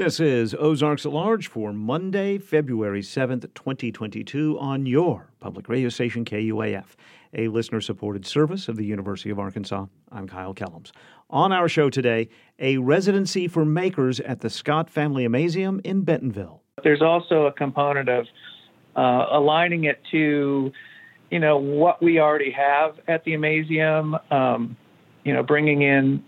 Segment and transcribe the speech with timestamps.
[0.00, 6.24] This is Ozarks at Large for Monday, February 7th, 2022, on your public radio station,
[6.24, 6.96] KUAF,
[7.34, 9.84] a listener supported service of the University of Arkansas.
[10.10, 10.92] I'm Kyle Kellums.
[11.28, 16.62] On our show today, a residency for makers at the Scott Family Amazeum in Bentonville.
[16.82, 18.26] There's also a component of
[18.96, 20.72] uh, aligning it to,
[21.30, 24.78] you know, what we already have at the Amazeum, um,
[25.24, 26.24] you know, bringing in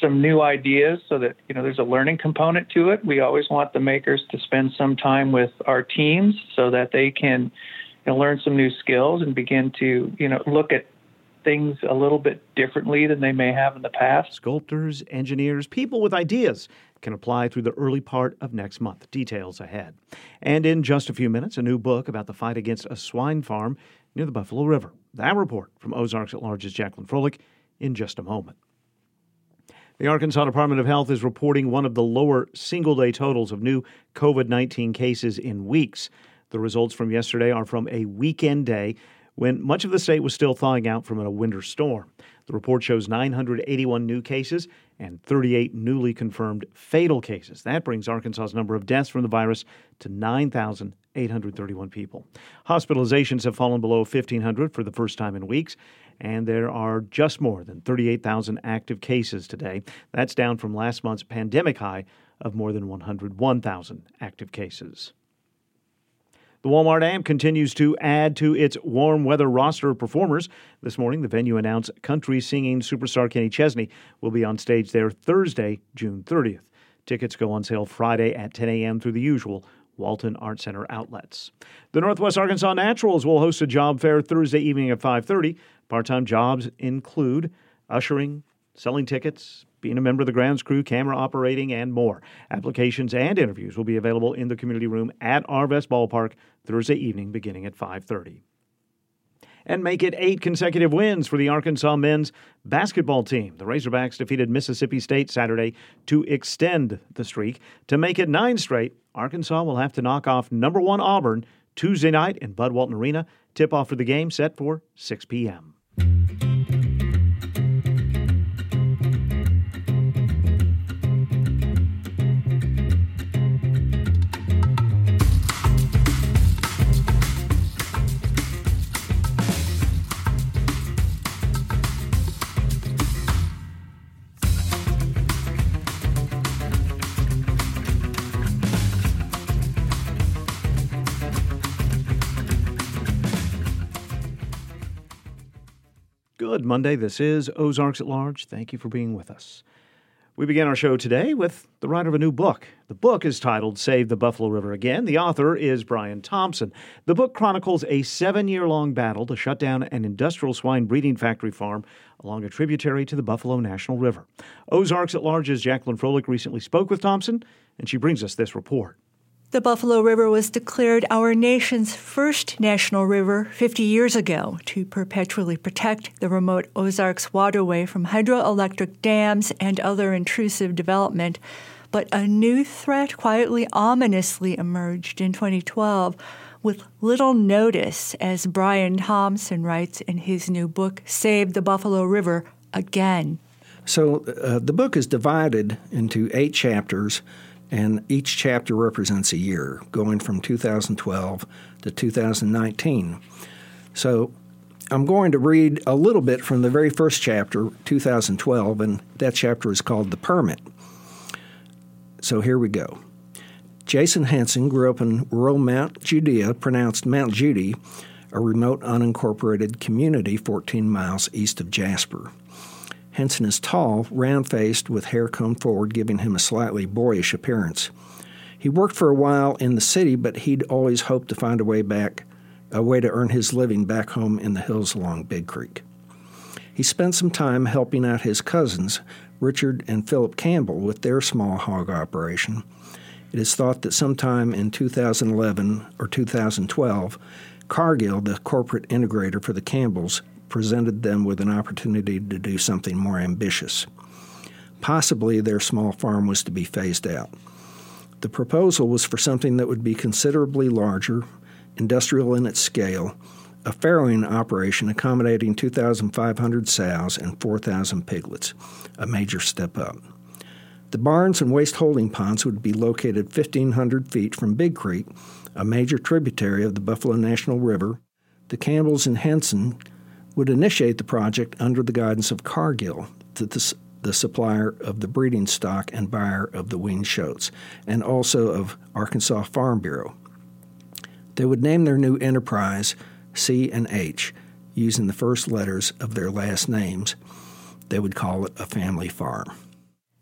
[0.00, 3.04] some new ideas so that you know there's a learning component to it.
[3.04, 7.10] We always want the makers to spend some time with our teams so that they
[7.10, 7.50] can
[8.06, 10.86] you know, learn some new skills and begin to you know look at
[11.44, 14.32] things a little bit differently than they may have in the past.
[14.32, 16.68] Sculptors, engineers, people with ideas
[17.02, 19.10] can apply through the early part of next month.
[19.10, 19.94] Details ahead.
[20.40, 23.42] And in just a few minutes, a new book about the fight against a swine
[23.42, 23.76] farm
[24.14, 24.92] near the Buffalo River.
[25.12, 27.38] That report from Ozarks at Large's Jacqueline Froelich
[27.78, 28.56] in just a moment.
[29.98, 33.62] The Arkansas Department of Health is reporting one of the lower single day totals of
[33.62, 33.84] new
[34.16, 36.10] COVID 19 cases in weeks.
[36.50, 38.96] The results from yesterday are from a weekend day
[39.36, 42.10] when much of the state was still thawing out from a winter storm.
[42.46, 44.66] The report shows 981 new cases
[44.98, 47.62] and 38 newly confirmed fatal cases.
[47.62, 49.64] That brings Arkansas's number of deaths from the virus
[50.00, 52.26] to 9,831 people.
[52.68, 55.76] Hospitalizations have fallen below 1,500 for the first time in weeks,
[56.20, 59.82] and there are just more than 38,000 active cases today.
[60.12, 62.04] That's down from last month's pandemic high
[62.40, 65.12] of more than 101,000 active cases.
[66.62, 70.48] The Walmart Amp continues to add to its warm weather roster of performers.
[70.82, 73.90] This morning, the venue announced country singing superstar Kenny Chesney
[74.22, 76.60] will be on stage there Thursday, June 30th.
[77.04, 78.98] Tickets go on sale Friday at 10 a.m.
[78.98, 79.62] through the usual
[79.98, 81.52] Walton Art Center outlets.
[81.92, 85.56] The Northwest Arkansas Naturals will host a job fair Thursday evening at 5:30.
[85.88, 87.52] Part-time jobs include
[87.88, 88.42] ushering,
[88.74, 92.22] selling tickets, being a member of the grounds crew, camera operating, and more.
[92.50, 96.32] Applications and interviews will be available in the community room at Arvest Ballpark
[96.64, 98.42] Thursday evening beginning at 5:30
[99.66, 102.32] and make it eight consecutive wins for the Arkansas men's
[102.64, 103.54] basketball team.
[103.56, 105.74] The Razorbacks defeated Mississippi State Saturday
[106.06, 107.60] to extend the streak.
[107.88, 111.44] To make it nine straight, Arkansas will have to knock off number one Auburn
[111.76, 113.26] Tuesday night in Bud Walton Arena.
[113.54, 115.73] Tip off for the game set for 6 p.m.
[115.96, 116.43] Thank you.
[146.64, 146.96] Monday.
[146.96, 148.46] This is Ozarks at Large.
[148.46, 149.62] Thank you for being with us.
[150.36, 152.66] We begin our show today with the writer of a new book.
[152.88, 155.04] The book is titled Save the Buffalo River Again.
[155.04, 156.72] The author is Brian Thompson.
[157.06, 161.16] The book chronicles a seven year long battle to shut down an industrial swine breeding
[161.16, 161.84] factory farm
[162.18, 164.26] along a tributary to the Buffalo National River.
[164.72, 167.44] Ozarks at Large's Jacqueline Froelich recently spoke with Thompson,
[167.78, 168.98] and she brings us this report.
[169.50, 175.56] The Buffalo River was declared our nation's first national river 50 years ago to perpetually
[175.56, 181.38] protect the remote Ozarks waterway from hydroelectric dams and other intrusive development.
[181.92, 186.16] But a new threat quietly ominously emerged in 2012
[186.64, 192.44] with little notice, as Brian Thompson writes in his new book, Save the Buffalo River
[192.72, 193.38] Again.
[193.84, 197.22] So uh, the book is divided into eight chapters
[197.70, 201.46] and each chapter represents a year, going from 2012
[201.82, 203.20] to 2019.
[203.94, 204.32] So
[204.90, 209.34] I'm going to read a little bit from the very first chapter, 2012, and that
[209.34, 210.60] chapter is called The Permit.
[212.20, 212.98] So here we go.
[213.86, 217.74] Jason Henson grew up in rural Mount Judea, pronounced Mount Judy,
[218.32, 222.32] a remote unincorporated community 14 miles east of Jasper.
[223.14, 227.90] Henson is tall, round faced, with hair combed forward, giving him a slightly boyish appearance.
[228.58, 231.64] He worked for a while in the city, but he'd always hoped to find a
[231.64, 232.24] way back,
[232.72, 235.82] a way to earn his living back home in the hills along Big Creek.
[236.74, 239.00] He spent some time helping out his cousins,
[239.38, 242.64] Richard and Philip Campbell, with their small hog operation.
[243.32, 247.18] It is thought that sometime in 2011 or 2012,
[247.68, 250.20] Cargill, the corporate integrator for the Campbells,
[250.54, 253.88] presented them with an opportunity to do something more ambitious.
[254.80, 257.28] Possibly their small farm was to be phased out.
[258.20, 261.24] The proposal was for something that would be considerably larger,
[261.76, 263.16] industrial in its scale,
[263.66, 268.54] a farrowing operation accommodating 2,500 sows and 4,000 piglets,
[268.96, 269.96] a major step up.
[270.92, 275.08] The barns and waste holding ponds would be located 1,500 feet from Big Creek,
[275.56, 277.98] a major tributary of the Buffalo National River.
[278.50, 279.76] The Campbells and Henson
[280.34, 285.46] would initiate the project under the guidance of Cargill, the, the supplier of the breeding
[285.46, 287.50] stock and buyer of the weaned shotes,
[287.86, 290.14] and also of Arkansas Farm Bureau.
[291.36, 292.94] They would name their new enterprise
[293.32, 294.34] C and H,
[294.74, 297.16] using the first letters of their last names.
[297.88, 299.46] They would call it a family farm.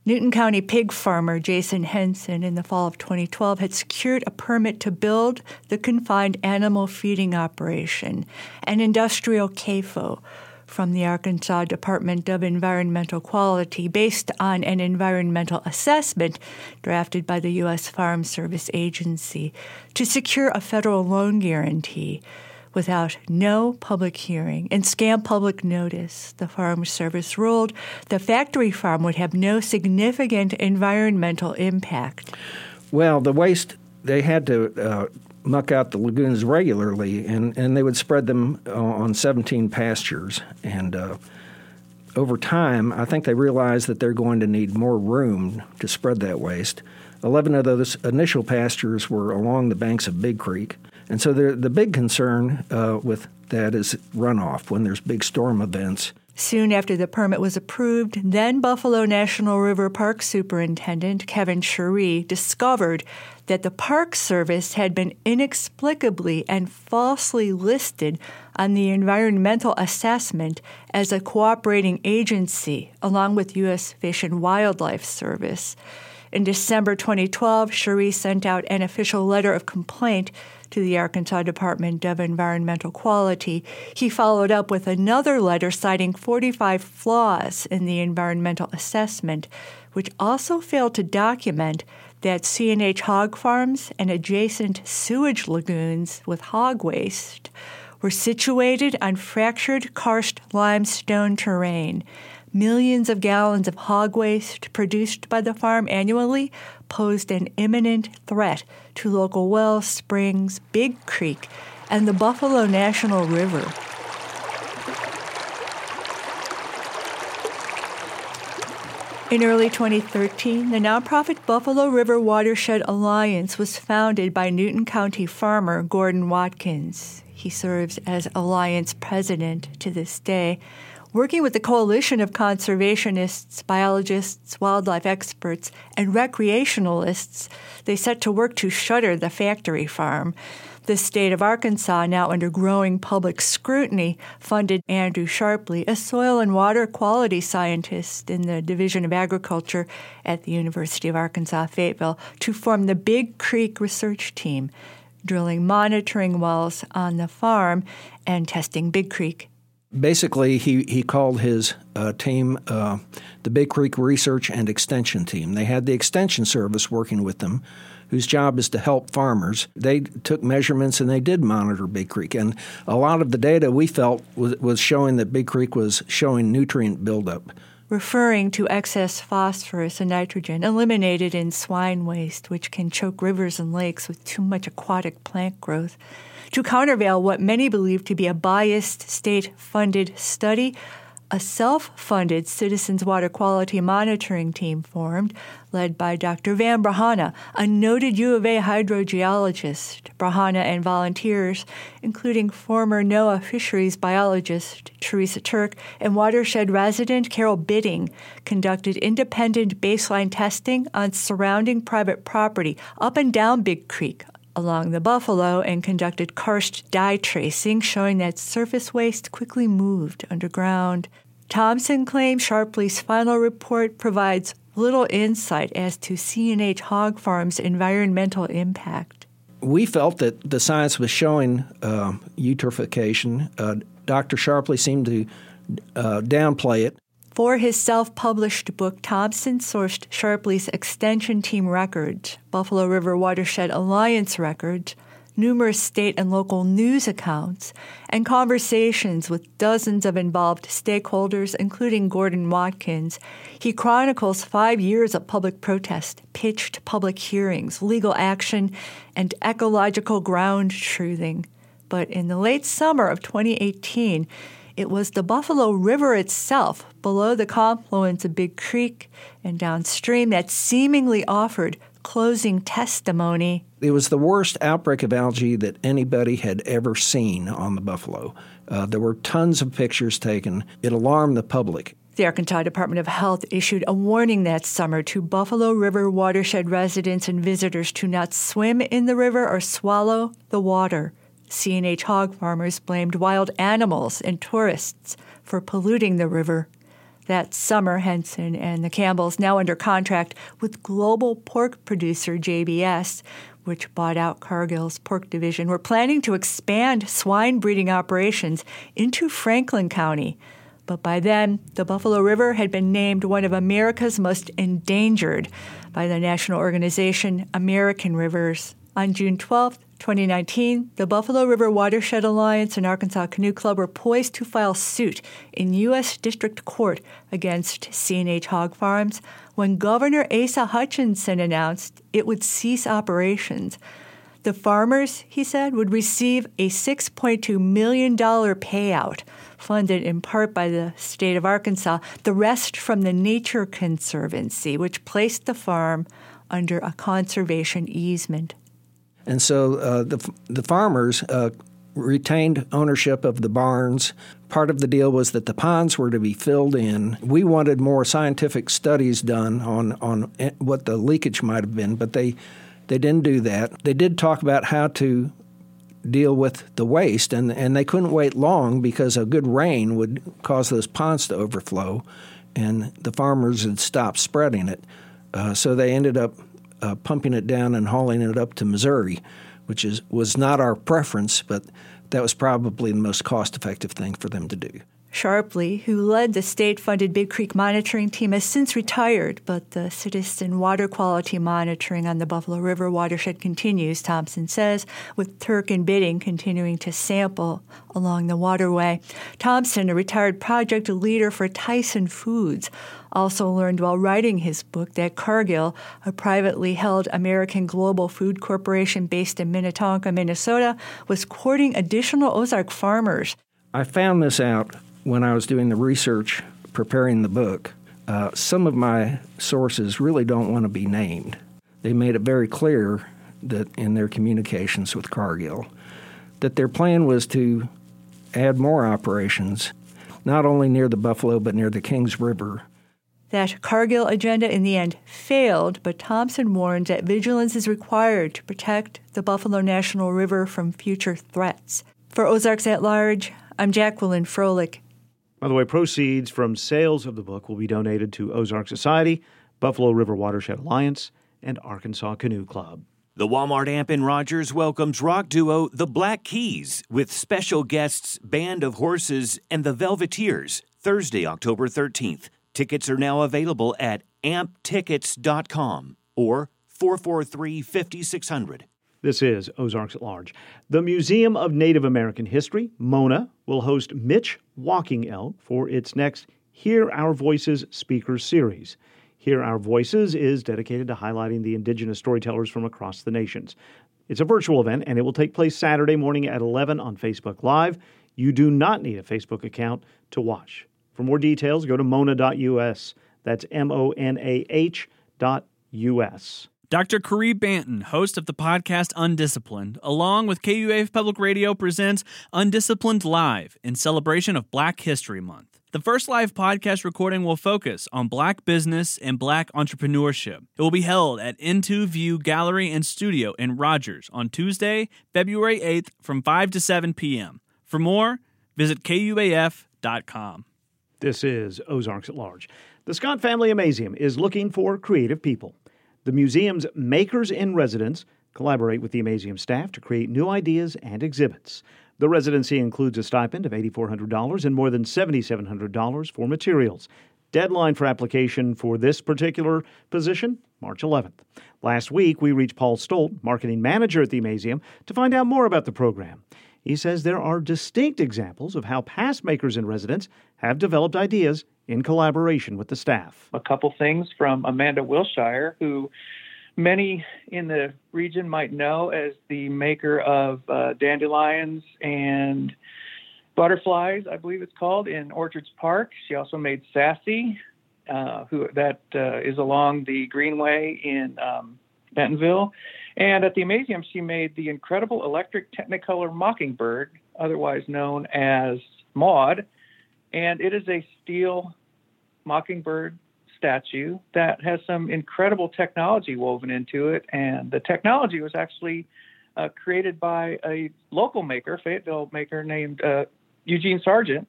[0.04, 4.80] Newton County pig farmer Jason Henson in the fall of 2012 had secured a permit
[4.80, 8.26] to build the confined animal feeding operation,
[8.64, 10.20] an industrial CAFO,
[10.66, 16.40] from the Arkansas Department of Environmental Quality based on an environmental assessment
[16.82, 17.88] drafted by the U.S.
[17.88, 19.52] Farm Service Agency
[19.94, 22.22] to secure a federal loan guarantee
[22.74, 27.72] without no public hearing and scant public notice, the Farm Service ruled
[28.08, 32.34] the factory farm would have no significant environmental impact.
[32.90, 35.06] Well, the waste, they had to uh,
[35.44, 40.40] muck out the lagoons regularly, and, and they would spread them on 17 pastures.
[40.62, 41.16] And uh,
[42.16, 46.20] over time, I think they realized that they're going to need more room to spread
[46.20, 46.82] that waste.
[47.24, 50.76] 11 of those initial pastures were along the banks of Big Creek.
[51.12, 55.60] And so the, the big concern uh, with that is runoff when there's big storm
[55.60, 56.14] events.
[56.34, 63.04] Soon after the permit was approved, then Buffalo National River Park Superintendent Kevin Cheri discovered
[63.44, 68.18] that the Park Service had been inexplicably and falsely listed
[68.56, 70.62] on the environmental assessment
[70.94, 73.92] as a cooperating agency along with U.S.
[73.92, 75.76] Fish and Wildlife Service.
[76.32, 80.30] In December 2012, Cheri sent out an official letter of complaint
[80.70, 83.62] to the Arkansas Department of Environmental Quality.
[83.94, 89.46] He followed up with another letter citing 45 flaws in the environmental assessment,
[89.92, 91.84] which also failed to document
[92.22, 97.50] that C&H hog farms and adjacent sewage lagoons with hog waste
[98.00, 102.02] were situated on fractured karst limestone terrain
[102.54, 106.52] Millions of gallons of hog waste produced by the farm annually
[106.90, 108.62] posed an imminent threat
[108.94, 111.48] to local wells, springs, Big Creek,
[111.88, 113.72] and the Buffalo National River.
[119.32, 125.82] In early 2013, the nonprofit Buffalo River Watershed Alliance was founded by Newton County farmer
[125.82, 127.22] Gordon Watkins.
[127.32, 130.58] He serves as Alliance president to this day.
[131.14, 137.50] Working with a coalition of conservationists, biologists, wildlife experts, and recreationalists,
[137.84, 140.34] they set to work to shutter the factory farm.
[140.86, 146.54] The state of Arkansas, now under growing public scrutiny, funded Andrew Sharpley, a soil and
[146.54, 149.86] water quality scientist in the Division of Agriculture
[150.24, 154.70] at the University of Arkansas Fayetteville, to form the Big Creek Research Team,
[155.26, 157.84] drilling monitoring wells on the farm
[158.26, 159.50] and testing Big Creek
[159.98, 162.98] basically, he, he called his uh, team uh,
[163.42, 165.54] the Big Creek Research and Extension Team.
[165.54, 167.62] They had the Extension Service working with them,
[168.08, 169.68] whose job is to help farmers.
[169.74, 172.34] They took measurements and they did monitor Big Creek.
[172.34, 172.56] And
[172.86, 176.52] a lot of the data we felt was, was showing that Big Creek was showing
[176.52, 177.52] nutrient buildup.
[177.92, 183.70] Referring to excess phosphorus and nitrogen eliminated in swine waste, which can choke rivers and
[183.70, 185.98] lakes with too much aquatic plant growth.
[186.52, 190.74] To countervail what many believe to be a biased state funded study,
[191.34, 195.32] a self funded Citizens Water Quality Monitoring Team formed,
[195.72, 196.54] led by Dr.
[196.54, 200.10] Van Brahana, a noted U of A hydrogeologist.
[200.18, 201.64] Brahana and volunteers,
[202.02, 208.10] including former NOAA fisheries biologist Teresa Turk and watershed resident Carol Bitting,
[208.44, 214.22] conducted independent baseline testing on surrounding private property up and down Big Creek
[214.54, 221.08] along the Buffalo and conducted karst dye tracing, showing that surface waste quickly moved underground.
[221.52, 229.26] Thompson claims Sharpley's final report provides little insight as to C&H Hog Farm's environmental impact.
[229.60, 233.50] We felt that the science was showing uh, eutrophication.
[233.58, 234.38] Uh, Dr.
[234.38, 235.26] Sharpley seemed to
[235.94, 236.96] uh, downplay it.
[237.34, 244.38] For his self published book, Thompson sourced Sharpley's extension team records, Buffalo River Watershed Alliance
[244.38, 244.96] records,
[245.36, 247.72] numerous state and local news accounts,
[248.08, 253.18] and conversations with dozens of involved stakeholders, including Gordon Watkins.
[253.58, 258.72] He chronicles five years of public protest, pitched public hearings, legal action,
[259.16, 261.46] and ecological ground truthing.
[261.88, 264.26] But in the late summer of 2018,
[264.76, 269.10] It was the Buffalo River itself, below the confluence of Big Creek
[269.44, 273.64] and downstream, that seemingly offered closing testimony.
[273.80, 278.34] It was the worst outbreak of algae that anybody had ever seen on the Buffalo.
[278.68, 280.64] Uh, there were tons of pictures taken.
[280.82, 281.96] It alarmed the public.
[282.14, 287.26] The Arkansas Department of Health issued a warning that summer to Buffalo River watershed residents
[287.26, 291.14] and visitors to not swim in the river or swallow the water.
[291.48, 296.68] C&H hog farmers blamed wild animals and tourists for polluting the river.
[297.26, 303.22] That summer, Henson and the Campbells, now under contract with global pork producer JBS,
[303.64, 308.64] which bought out Cargill's pork division, were planning to expand swine breeding operations
[308.96, 310.36] into Franklin County.
[310.86, 315.48] But by then, the Buffalo River had been named one of America's most endangered
[315.92, 318.74] by the national organization American Rivers.
[318.94, 324.34] On June 12, 2019, the Buffalo River Watershed Alliance and Arkansas Canoe Club were poised
[324.34, 326.16] to file suit in U.S.
[326.16, 329.22] District Court against C&H Hog Farms
[329.54, 333.78] when Governor Asa Hutchinson announced it would cease operations.
[334.42, 339.20] The farmers, he said, would receive a $6.2 million payout
[339.56, 345.04] funded in part by the state of Arkansas, the rest from the Nature Conservancy, which
[345.04, 346.08] placed the farm
[346.50, 348.54] under a conservation easement.
[349.26, 351.50] And so uh, the, the farmers uh,
[351.94, 354.12] retained ownership of the barns.
[354.48, 357.18] Part of the deal was that the ponds were to be filled in.
[357.22, 362.12] We wanted more scientific studies done on, on what the leakage might have been, but
[362.12, 362.34] they,
[362.88, 363.82] they didn't do that.
[363.84, 365.32] They did talk about how to
[366.08, 370.20] deal with the waste, and, and they couldn't wait long because a good rain would
[370.42, 372.02] cause those ponds to overflow,
[372.56, 374.82] and the farmers had stopped spreading it.
[375.32, 376.34] Uh, so they ended up
[376.82, 379.20] uh, pumping it down and hauling it up to Missouri,
[379.66, 381.64] which is was not our preference, but
[382.10, 384.80] that was probably the most cost effective thing for them to do.
[385.12, 389.90] Sharpley, who led the state funded Big Creek monitoring team, has since retired, but the
[389.90, 395.84] citizen water quality monitoring on the Buffalo River watershed continues, Thompson says, with Turk and
[395.84, 397.62] Bitting continuing to sample
[397.94, 399.00] along the waterway.
[399.38, 402.70] Thompson, a retired project leader for Tyson Foods,
[403.12, 405.76] also learned while writing his book that Cargill,
[406.06, 410.74] a privately held American Global Food Corporation based in Minnetonka, Minnesota,
[411.06, 413.36] was courting additional Ozark farmers.
[413.74, 416.42] I found this out when I was doing the research
[416.72, 417.74] preparing the book,
[418.08, 421.36] uh, some of my sources really don't want to be named.
[421.82, 423.06] They made it very clear
[423.42, 425.66] that in their communications with Cargill
[426.40, 427.68] that their plan was to
[428.34, 429.72] add more operations,
[430.24, 432.62] not only near the Buffalo but near the Kings River.
[433.30, 438.44] That Cargill agenda in the end failed, but Thompson warned that vigilance is required to
[438.44, 441.82] protect the Buffalo National River from future threats.
[442.08, 444.80] For Ozarks at Large, I'm Jacqueline Froelich.
[445.42, 449.24] By the way, proceeds from sales of the book will be donated to Ozark Society,
[449.58, 451.10] Buffalo River Watershed Alliance,
[451.42, 452.84] and Arkansas Canoe Club.
[453.16, 458.62] The Walmart amp in Rogers welcomes rock duo The Black Keys with special guests Band
[458.62, 462.28] of Horses and The Velveteers Thursday, October 13th.
[462.54, 468.66] Tickets are now available at amptickets.com or 443 5600.
[469.02, 470.32] This is Ozarks at Large.
[470.70, 476.28] The Museum of Native American History, MONA, will host Mitch Walking Elk for its next
[476.52, 478.76] Hear Our Voices Speaker Series.
[479.18, 483.56] Hear Our Voices is dedicated to highlighting the indigenous storytellers from across the nations.
[484.08, 487.42] It's a virtual event and it will take place Saturday morning at 11 on Facebook
[487.42, 487.78] Live.
[488.14, 489.82] You do not need a Facebook account
[490.12, 490.68] to watch.
[490.92, 492.94] For more details, go to mona.us.
[493.24, 496.46] That's M O N A H dot US.
[496.72, 497.00] Dr.
[497.00, 502.02] Caree Banton, host of the podcast Undisciplined, along with KUAF Public Radio, presents
[502.32, 505.60] Undisciplined Live in celebration of Black History Month.
[505.72, 510.46] The first live podcast recording will focus on black business and black entrepreneurship.
[510.56, 515.60] It will be held at Into View Gallery and Studio in Rogers on Tuesday, February
[515.60, 517.42] 8th from 5 to 7 p.m.
[517.66, 518.20] For more,
[518.56, 520.46] visit KUAF.com.
[521.00, 522.48] This is Ozarks at Large.
[522.86, 525.54] The Scott Family Amazeum is looking for creative people.
[526.04, 528.04] The museum's Makers in Residence
[528.34, 531.62] collaborate with the Amazeum staff to create new ideas and exhibits.
[532.00, 536.88] The residency includes a stipend of $8,400 and more than $7,700 for materials.
[537.30, 541.20] Deadline for application for this particular position, March 11th.
[541.62, 545.44] Last week, we reached Paul Stolt, marketing manager at the Amazeum, to find out more
[545.44, 546.24] about the program.
[546.62, 551.44] He says there are distinct examples of how past makers in residence have developed ideas
[551.68, 553.28] in collaboration with the staff.
[553.32, 555.90] A couple things from Amanda Wilshire, who
[556.56, 562.54] many in the region might know as the maker of uh, dandelions and
[563.34, 565.92] Butterflies, I believe it's called, in Orchards Park.
[566.06, 567.38] She also made Sassy,
[567.88, 571.58] uh, who that uh, is along the Greenway in um,
[571.94, 572.52] Bentonville.
[572.96, 578.58] And at the Amazeum, she made the incredible electric Technicolor Mockingbird, otherwise known as
[578.92, 579.46] Maud.
[580.12, 581.54] And it is a steel
[582.24, 582.98] mockingbird
[583.36, 587.04] statue that has some incredible technology woven into it.
[587.12, 588.86] And the technology was actually
[589.36, 593.06] uh, created by a local maker, Fayetteville maker named uh,
[593.44, 594.28] Eugene Sargent.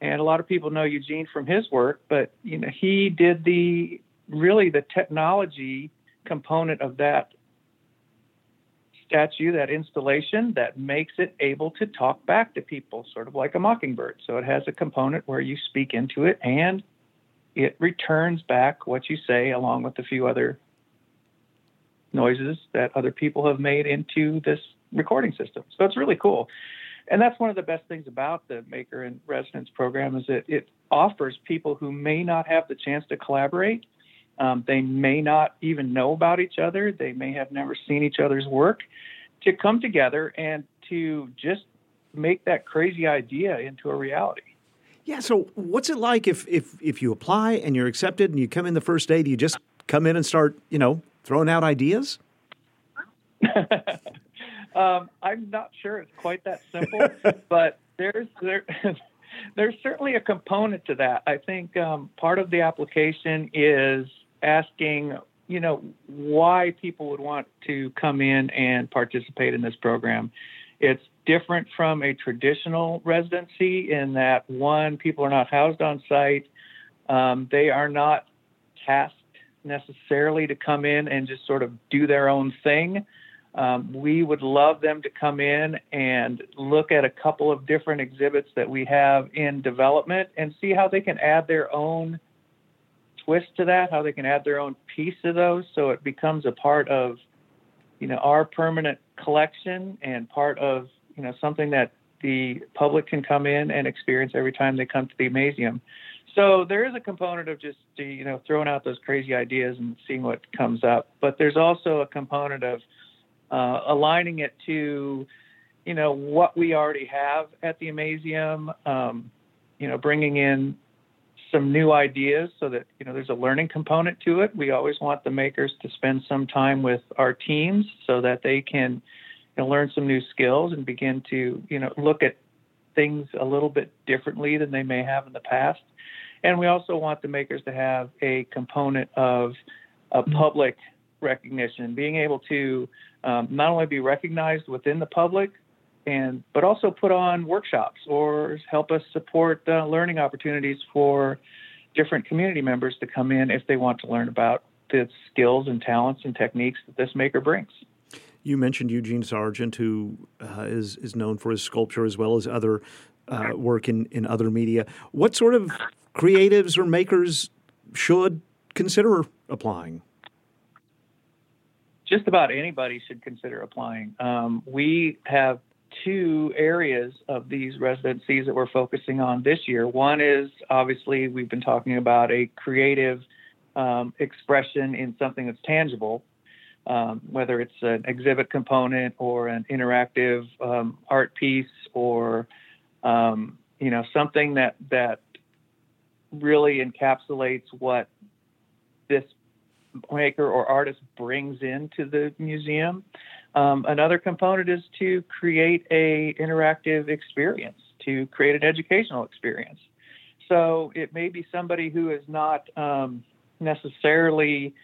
[0.00, 3.44] And a lot of people know Eugene from his work, but you know he did
[3.44, 5.90] the really the technology
[6.26, 7.32] component of that
[9.06, 13.54] statue, that installation that makes it able to talk back to people, sort of like
[13.54, 14.20] a mockingbird.
[14.26, 16.82] So it has a component where you speak into it and
[17.54, 20.58] it returns back what you say along with a few other
[22.12, 24.60] noises that other people have made into this
[24.92, 25.64] recording system.
[25.76, 26.48] So it's really cool.
[27.08, 30.44] And that's one of the best things about the Maker in Residence program is that
[30.48, 33.86] it offers people who may not have the chance to collaborate
[34.38, 36.92] um, they may not even know about each other.
[36.92, 38.80] They may have never seen each other's work
[39.42, 41.62] to come together and to just
[42.14, 44.42] make that crazy idea into a reality.
[45.04, 45.20] Yeah.
[45.20, 48.66] So, what's it like if if if you apply and you're accepted and you come
[48.66, 49.22] in the first day?
[49.22, 52.18] Do you just come in and start, you know, throwing out ideas?
[54.74, 57.08] um, I'm not sure it's quite that simple,
[57.48, 58.64] but there's there.
[59.54, 61.22] there's certainly a component to that.
[61.26, 64.08] I think um, part of the application is
[64.46, 70.30] asking, you know, why people would want to come in and participate in this program.
[70.80, 76.46] It's different from a traditional residency in that one, people are not housed on site.
[77.08, 78.26] Um, they are not
[78.86, 79.16] tasked
[79.64, 83.04] necessarily to come in and just sort of do their own thing.
[83.54, 88.02] Um, we would love them to come in and look at a couple of different
[88.02, 92.20] exhibits that we have in development and see how they can add their own
[93.26, 96.46] twist to that, how they can add their own piece to those, so it becomes
[96.46, 97.18] a part of,
[97.98, 103.22] you know, our permanent collection and part of, you know, something that the public can
[103.22, 105.80] come in and experience every time they come to the Amazeum.
[106.34, 109.96] So there is a component of just, you know, throwing out those crazy ideas and
[110.06, 112.80] seeing what comes up, but there's also a component of
[113.50, 115.26] uh, aligning it to,
[115.84, 118.74] you know, what we already have at the Amazeum.
[118.86, 119.30] Um,
[119.78, 120.74] you know, bringing in
[121.52, 124.54] some new ideas so that you know there's a learning component to it.
[124.56, 128.60] We always want the makers to spend some time with our teams so that they
[128.60, 129.02] can
[129.56, 132.36] you know, learn some new skills and begin to you know look at
[132.94, 135.80] things a little bit differently than they may have in the past.
[136.42, 139.52] And we also want the makers to have a component of
[140.12, 140.76] a public
[141.20, 142.88] recognition, being able to
[143.24, 145.50] um, not only be recognized within the public,
[146.06, 151.38] and but also put on workshops or help us support uh, learning opportunities for
[151.94, 155.82] different community members to come in if they want to learn about the skills and
[155.82, 157.70] talents and techniques that this maker brings.
[158.44, 162.46] You mentioned Eugene Sargent, who uh, is is known for his sculpture as well as
[162.46, 162.80] other
[163.26, 164.86] uh, work in, in other media.
[165.10, 165.70] What sort of
[166.14, 167.50] creatives or makers
[167.94, 168.40] should
[168.74, 170.02] consider applying?
[172.08, 174.14] Just about anybody should consider applying.
[174.20, 175.58] Um, we have
[176.04, 179.86] two areas of these residencies that we're focusing on this year.
[179.86, 183.22] One is obviously we've been talking about a creative
[183.74, 186.22] um, expression in something that's tangible,
[186.86, 192.46] um, whether it's an exhibit component or an interactive um, art piece or
[193.02, 195.20] um, you know something that that
[196.32, 198.08] really encapsulates what
[199.08, 199.24] this
[200.12, 203.04] maker or artist brings into the museum.
[203.56, 209.78] Um, another component is to create a interactive experience, to create an educational experience.
[210.46, 213.24] So it may be somebody who is not um,
[213.58, 214.74] necessarily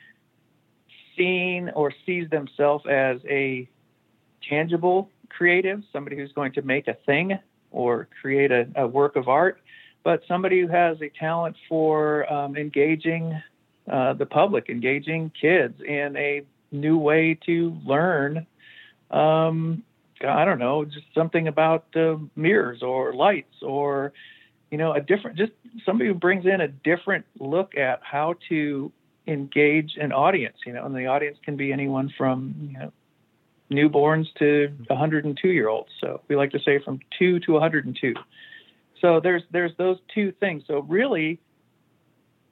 [1.16, 3.68] seen or sees themselves as a
[4.48, 7.38] tangible creative, somebody who's going to make a thing
[7.70, 9.60] or create a, a work of art,
[10.02, 13.40] but somebody who has a talent for um, engaging
[13.90, 18.46] uh, the public, engaging kids in a new way to learn
[19.12, 19.82] um,
[20.26, 24.12] I don't know, just something about uh, mirrors or lights or,
[24.70, 25.52] you know, a different, just
[25.84, 28.92] somebody who brings in a different look at how to
[29.26, 32.92] engage an audience, you know, and the audience can be anyone from, you know,
[33.70, 35.90] newborns to 102 year olds.
[36.00, 38.14] So we like to say from two to 102.
[39.00, 40.62] So there's there's those two things.
[40.66, 41.40] So really,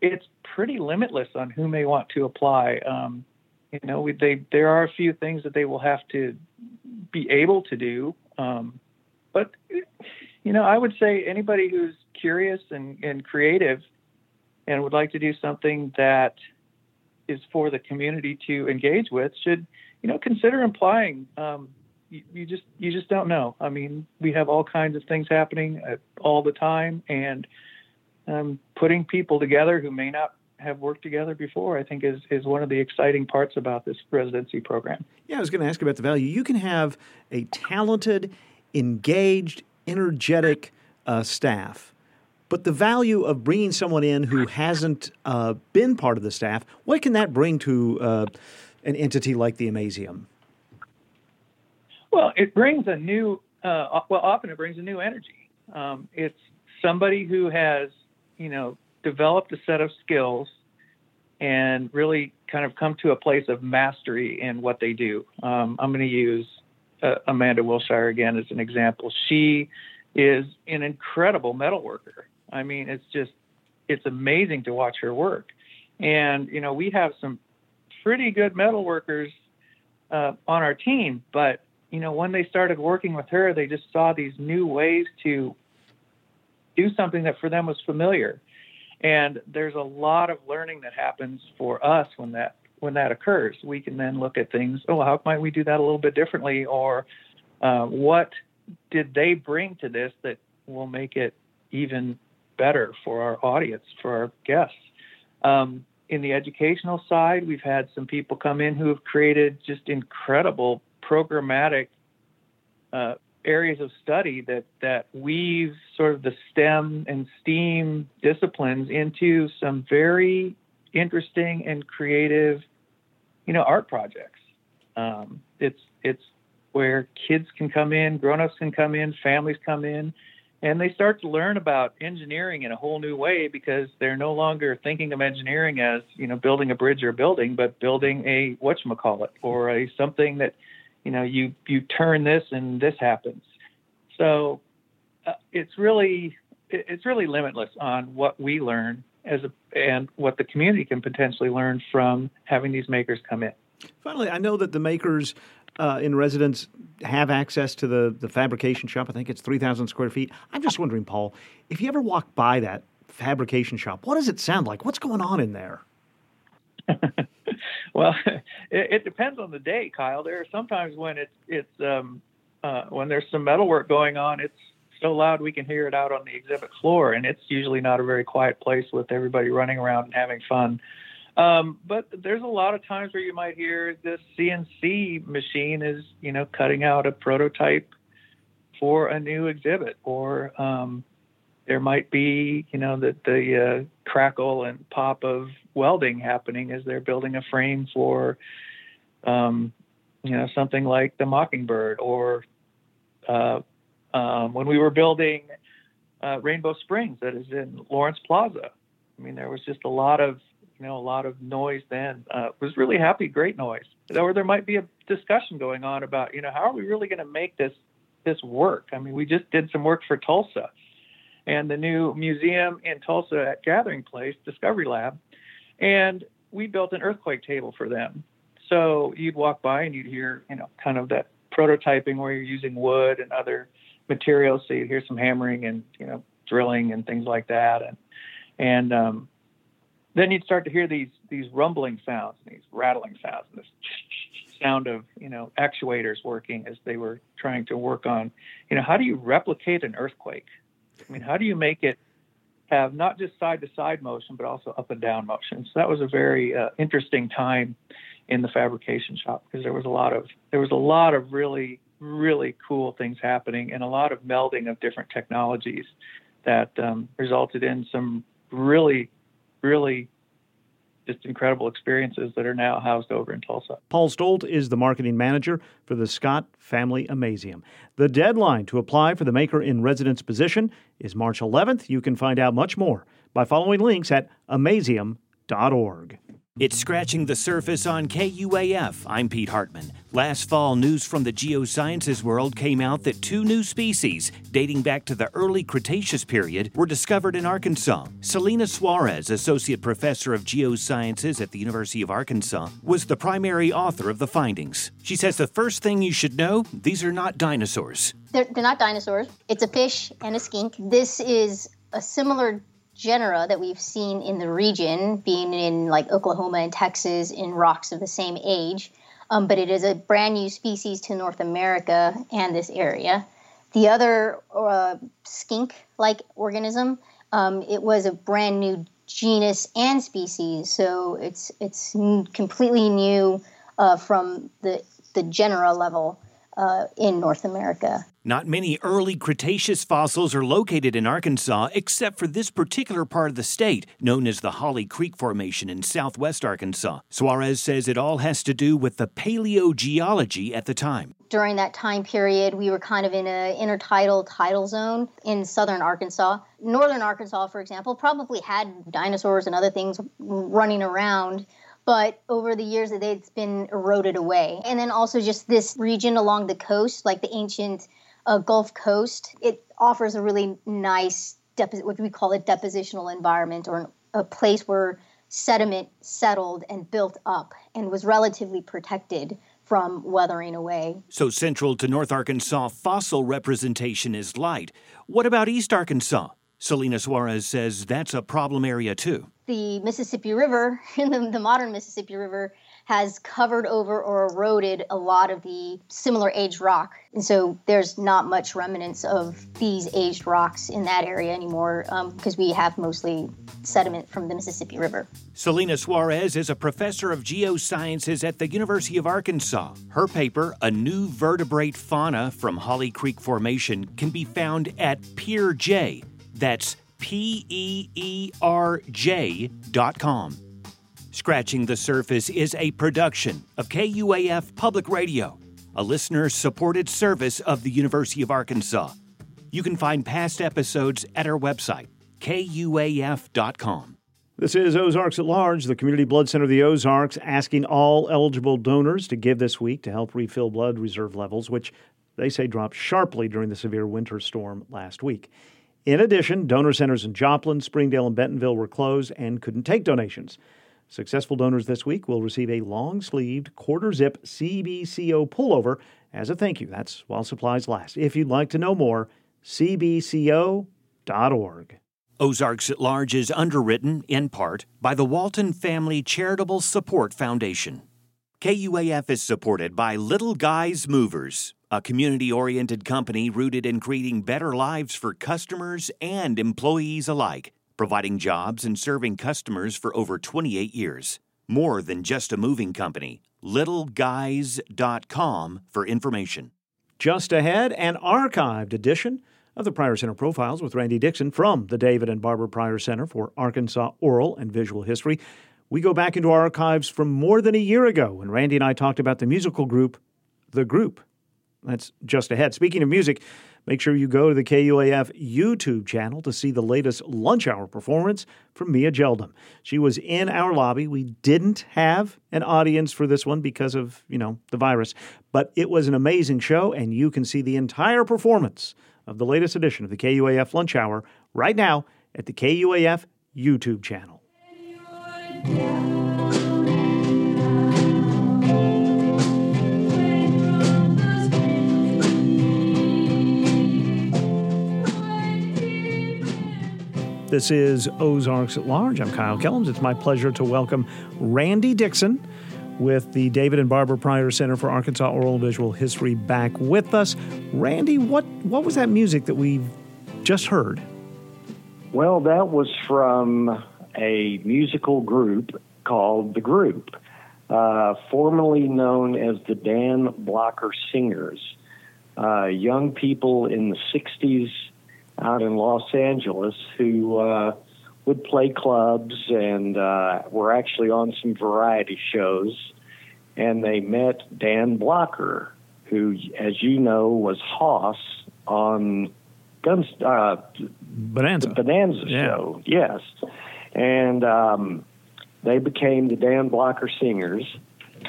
[0.00, 2.80] it's pretty limitless on who may want to apply.
[2.86, 3.24] Um,
[3.72, 6.36] you know, we, they there are a few things that they will have to
[7.12, 8.80] be able to do, um,
[9.32, 9.50] but
[10.42, 13.82] you know, I would say anybody who's curious and, and creative
[14.66, 16.34] and would like to do something that
[17.28, 19.66] is for the community to engage with should,
[20.02, 21.26] you know, consider applying.
[21.36, 21.68] Um,
[22.08, 23.54] you, you, just you just don't know.
[23.60, 25.82] I mean, we have all kinds of things happening
[26.20, 27.46] all the time, and
[28.26, 32.44] um, putting people together who may not have worked together before, I think is is
[32.44, 35.04] one of the exciting parts about this residency program.
[35.26, 36.26] Yeah, I was going to ask about the value.
[36.26, 36.96] You can have
[37.32, 38.32] a talented,
[38.74, 40.72] engaged, energetic
[41.06, 41.94] uh, staff,
[42.48, 46.64] but the value of bringing someone in who hasn't uh, been part of the staff,
[46.84, 48.26] what can that bring to uh,
[48.84, 50.24] an entity like the Amazeum?
[52.12, 53.40] Well, it brings a new.
[53.62, 55.48] Uh, well, often it brings a new energy.
[55.72, 56.38] Um, it's
[56.82, 57.90] somebody who has,
[58.36, 60.48] you know, developed a set of skills
[61.40, 65.24] and really kind of come to a place of mastery in what they do.
[65.42, 66.46] Um, I'm going to use
[67.02, 69.12] uh, Amanda Wilshire again as an example.
[69.28, 69.70] She
[70.14, 72.26] is an incredible metal worker.
[72.52, 73.32] I mean, it's just
[73.88, 75.48] it's amazing to watch her work.
[75.98, 77.38] And you know, we have some
[78.02, 79.32] pretty good metal workers
[80.10, 83.84] uh, on our team, but you know, when they started working with her, they just
[83.92, 85.56] saw these new ways to
[86.76, 88.40] do something that for them was familiar.
[89.02, 93.56] And there's a lot of learning that happens for us when that when that occurs.
[93.62, 94.80] We can then look at things.
[94.88, 96.64] Oh, how might we do that a little bit differently?
[96.64, 97.06] Or
[97.60, 98.30] uh, what
[98.90, 101.34] did they bring to this that will make it
[101.70, 102.18] even
[102.56, 104.74] better for our audience, for our guests?
[105.42, 109.82] Um, in the educational side, we've had some people come in who have created just
[109.88, 111.88] incredible programmatic
[112.92, 119.48] uh, areas of study that that weave sort of the STEM and STEAM disciplines into
[119.60, 120.56] some very
[120.92, 122.60] interesting and creative,
[123.46, 124.40] you know, art projects.
[124.96, 126.22] Um, it's it's
[126.72, 130.12] where kids can come in, grown-ups can come in, families come in,
[130.62, 134.32] and they start to learn about engineering in a whole new way because they're no
[134.32, 138.26] longer thinking of engineering as you know building a bridge or a building, but building
[138.26, 140.54] a whatchamacallit or a something that
[141.04, 143.42] you know you you turn this and this happens
[144.16, 144.60] so
[145.26, 146.36] uh, it's really
[146.68, 151.50] it's really limitless on what we learn as a and what the community can potentially
[151.50, 153.52] learn from having these makers come in
[154.02, 155.34] finally i know that the makers
[155.78, 156.68] uh, in residence
[157.02, 159.08] have access to the, the fabrication shop.
[159.08, 160.30] I think it's 3,000 square feet.
[160.52, 161.34] I'm just wondering, Paul,
[161.68, 164.84] if you ever walk by that fabrication shop, what does it sound like?
[164.84, 165.82] What's going on in there?
[167.94, 170.22] well, it, it, depends on the day, Kyle.
[170.22, 172.22] There are sometimes when it's it's um,
[172.62, 174.54] uh, when there's some metal work going on, it's
[175.00, 178.00] so loud we can hear it out on the exhibit floor, and it's usually not
[178.00, 180.80] a very quiet place with everybody running around and having fun.
[181.36, 186.04] Um, but there's a lot of times where you might hear this CNC machine is,
[186.20, 187.88] you know, cutting out a prototype
[188.78, 191.04] for a new exhibit, or um,
[191.66, 196.84] there might be, you know, the the uh, crackle and pop of welding happening as
[196.84, 198.38] they're building a frame for,
[199.24, 199.72] um,
[200.22, 202.44] you know, something like the Mockingbird, or
[203.28, 203.60] uh,
[204.12, 205.42] um, when we were building
[206.22, 208.70] uh, Rainbow Springs, that is in Lawrence Plaza.
[209.18, 210.40] I mean, there was just a lot of,
[210.78, 212.24] you know, a lot of noise then.
[212.30, 213.84] Uh, it was really happy, great noise.
[214.14, 217.08] Or there might be a discussion going on about, you know, how are we really
[217.08, 217.72] going to make this
[218.24, 218.88] this work?
[218.92, 220.70] I mean, we just did some work for Tulsa
[221.46, 225.18] and the new museum in Tulsa at Gathering Place, Discovery Lab,
[225.80, 228.24] and we built an earthquake table for them.
[228.68, 232.42] So you'd walk by and you'd hear, you know, kind of that prototyping where you're
[232.42, 233.68] using wood and other
[234.08, 234.62] materials.
[234.68, 237.82] So you'd hear some hammering and, you know, drilling and things like that.
[237.82, 237.96] And,
[238.58, 239.28] and, um,
[240.14, 243.66] then you'd start to hear these, these rumbling sounds, and these rattling sounds, and this
[244.60, 248.32] sound of, you know, actuators working as they were trying to work on,
[248.68, 250.46] you know, how do you replicate an earthquake?
[251.08, 251.98] I mean, how do you make it
[252.70, 255.64] have not just side to side motion, but also up and down motion?
[255.64, 257.74] So that was a very uh, interesting time
[258.28, 261.32] in the fabrication shop because there was a lot of there was a lot of
[261.32, 265.84] really really cool things happening and a lot of melding of different technologies
[266.44, 269.10] that um, resulted in some really
[269.62, 270.08] really
[271.12, 273.78] just incredible experiences that are now housed over in Tulsa.
[273.88, 277.62] Paul Stolt is the marketing manager for the Scott Family Amazeum.
[277.96, 281.88] The deadline to apply for the Maker in Residence position is March 11th.
[281.88, 286.18] You can find out much more by following links at amazeum.org.
[286.58, 289.04] It's Scratching the Surface on KUAF.
[289.06, 289.92] I'm Pete Hartman.
[290.12, 295.04] Last fall, news from the geosciences world came out that two new species, dating back
[295.06, 298.08] to the early Cretaceous period, were discovered in Arkansas.
[298.20, 304.10] Celina Suarez, Associate Professor of Geosciences at the University of Arkansas, was the primary author
[304.10, 304.90] of the findings.
[305.02, 308.12] She says the first thing you should know these are not dinosaurs.
[308.32, 309.28] They're, they're not dinosaurs.
[309.48, 310.74] It's a fish and a skink.
[310.78, 312.60] This is a similar
[313.00, 317.92] genera that we've seen in the region, being in like Oklahoma and Texas in rocks
[317.92, 318.92] of the same age.
[319.30, 323.26] Um, but it is a brand new species to North America and this area.
[323.72, 326.98] The other uh, skink-like organism,
[327.32, 331.92] um, it was a brand new genus and species, so it's it's
[332.32, 333.40] completely new
[333.78, 334.82] uh, from the
[335.14, 336.20] the genera level
[336.60, 338.04] uh, in North America.
[338.22, 343.34] Not many early Cretaceous fossils are located in Arkansas, except for this particular part of
[343.34, 347.00] the state, known as the Holly Creek Formation in southwest Arkansas.
[347.08, 351.14] Suarez says it all has to do with the paleogeology at the time.
[351.30, 355.80] During that time period, we were kind of in an intertidal tidal zone in southern
[355.80, 356.40] Arkansas.
[356.60, 361.46] Northern Arkansas, for example, probably had dinosaurs and other things running around
[361.84, 364.60] but over the years it's been eroded away.
[364.64, 367.88] And then also just this region along the coast, like the ancient
[368.26, 373.68] uh, Gulf Coast, it offers a really nice, depo- what we call a depositional environment
[373.68, 380.56] or a place where sediment settled and built up and was relatively protected from weathering
[380.56, 380.96] away.
[381.08, 384.72] So, central to North Arkansas, fossil representation is light.
[385.06, 386.28] What about East Arkansas?
[386.62, 389.26] Celina Suarez says that's a problem area too.
[389.46, 395.30] The Mississippi River, the, the modern Mississippi River, has covered over or eroded a lot
[395.30, 396.92] of the similar aged rock.
[397.14, 402.38] And so there's not much remnants of these aged rocks in that area anymore because
[402.38, 403.30] um, we have mostly
[403.62, 405.08] sediment from the Mississippi River.
[405.32, 409.74] Celina Suarez is a professor of geosciences at the University of Arkansas.
[409.88, 416.04] Her paper, A New Vertebrate Fauna from Holly Creek Formation, can be found at PeerJ.
[416.40, 420.36] That's P E E R J dot com.
[421.12, 425.38] Scratching the Surface is a production of KUAF Public Radio,
[425.76, 428.92] a listener supported service of the University of Arkansas.
[429.52, 431.88] You can find past episodes at our website,
[432.20, 433.96] kuaf.com.
[434.38, 438.56] This is Ozarks at Large, the Community Blood Center of the Ozarks, asking all eligible
[438.56, 441.74] donors to give this week to help refill blood reserve levels, which
[442.16, 445.30] they say dropped sharply during the severe winter storm last week.
[445.86, 450.36] In addition, donor centers in Joplin, Springdale, and Bentonville were closed and couldn't take donations.
[450.88, 455.76] Successful donors this week will receive a long sleeved quarter zip CBCO pullover
[456.12, 456.66] as a thank you.
[456.66, 457.96] That's while supplies last.
[457.96, 459.08] If you'd like to know more,
[459.44, 460.66] cbco.org.
[462.18, 467.80] Ozarks at Large is underwritten, in part, by the Walton Family Charitable Support Foundation.
[468.42, 474.54] KUAF is supported by Little Guys Movers, a community oriented company rooted in creating better
[474.54, 481.18] lives for customers and employees alike providing jobs and serving customers for over 28 years.
[481.48, 483.22] More than just a moving company.
[483.42, 486.50] LittleGuys.com for information.
[486.98, 489.22] Just ahead, an archived edition
[489.56, 493.06] of the Pryor Center Profiles with Randy Dixon from the David and Barbara Pryor Center
[493.06, 495.18] for Arkansas Oral and Visual History.
[495.70, 498.64] We go back into our archives from more than a year ago when Randy and
[498.64, 499.96] I talked about the musical group,
[500.50, 501.00] The Group.
[501.62, 502.54] That's just ahead.
[502.54, 503.22] Speaking of music,
[503.66, 507.66] Make sure you go to the KUAF YouTube channel to see the latest lunch hour
[507.66, 509.32] performance from Mia Geldum.
[509.62, 510.86] She was in our lobby.
[510.86, 514.94] We didn't have an audience for this one because of, you know, the virus,
[515.32, 518.74] but it was an amazing show and you can see the entire performance
[519.06, 523.04] of the latest edition of the KUAF lunch hour right now at the KUAF
[523.36, 524.22] YouTube channel.
[537.30, 539.00] This is Ozarks at Large.
[539.00, 539.68] I'm Kyle Kellums.
[539.68, 540.84] It's my pleasure to welcome
[541.20, 542.26] Randy Dixon
[542.80, 546.92] with the David and Barbara Pryor Center for Arkansas Oral and Visual History back with
[546.92, 547.14] us.
[547.52, 549.60] Randy, what, what was that music that we
[550.24, 550.82] just heard?
[551.92, 553.62] Well, that was from
[553.94, 556.96] a musical group called The Group,
[557.48, 561.38] uh, formerly known as the Dan Blocker Singers.
[562.18, 564.50] Uh, young people in the 60s
[565.20, 567.54] out in Los Angeles who uh,
[568.04, 572.56] would play clubs and uh, were actually on some variety shows.
[573.36, 575.52] And they met Dan Blocker,
[575.84, 577.96] who, as you know, was Hoss
[578.46, 579.12] on
[579.62, 580.36] Guns uh,
[580.80, 581.48] Bonanza.
[581.48, 582.24] The Bonanza yeah.
[582.26, 582.62] show.
[582.66, 583.00] Yes,
[583.72, 584.84] and um,
[585.44, 587.44] they became the Dan Blocker Singers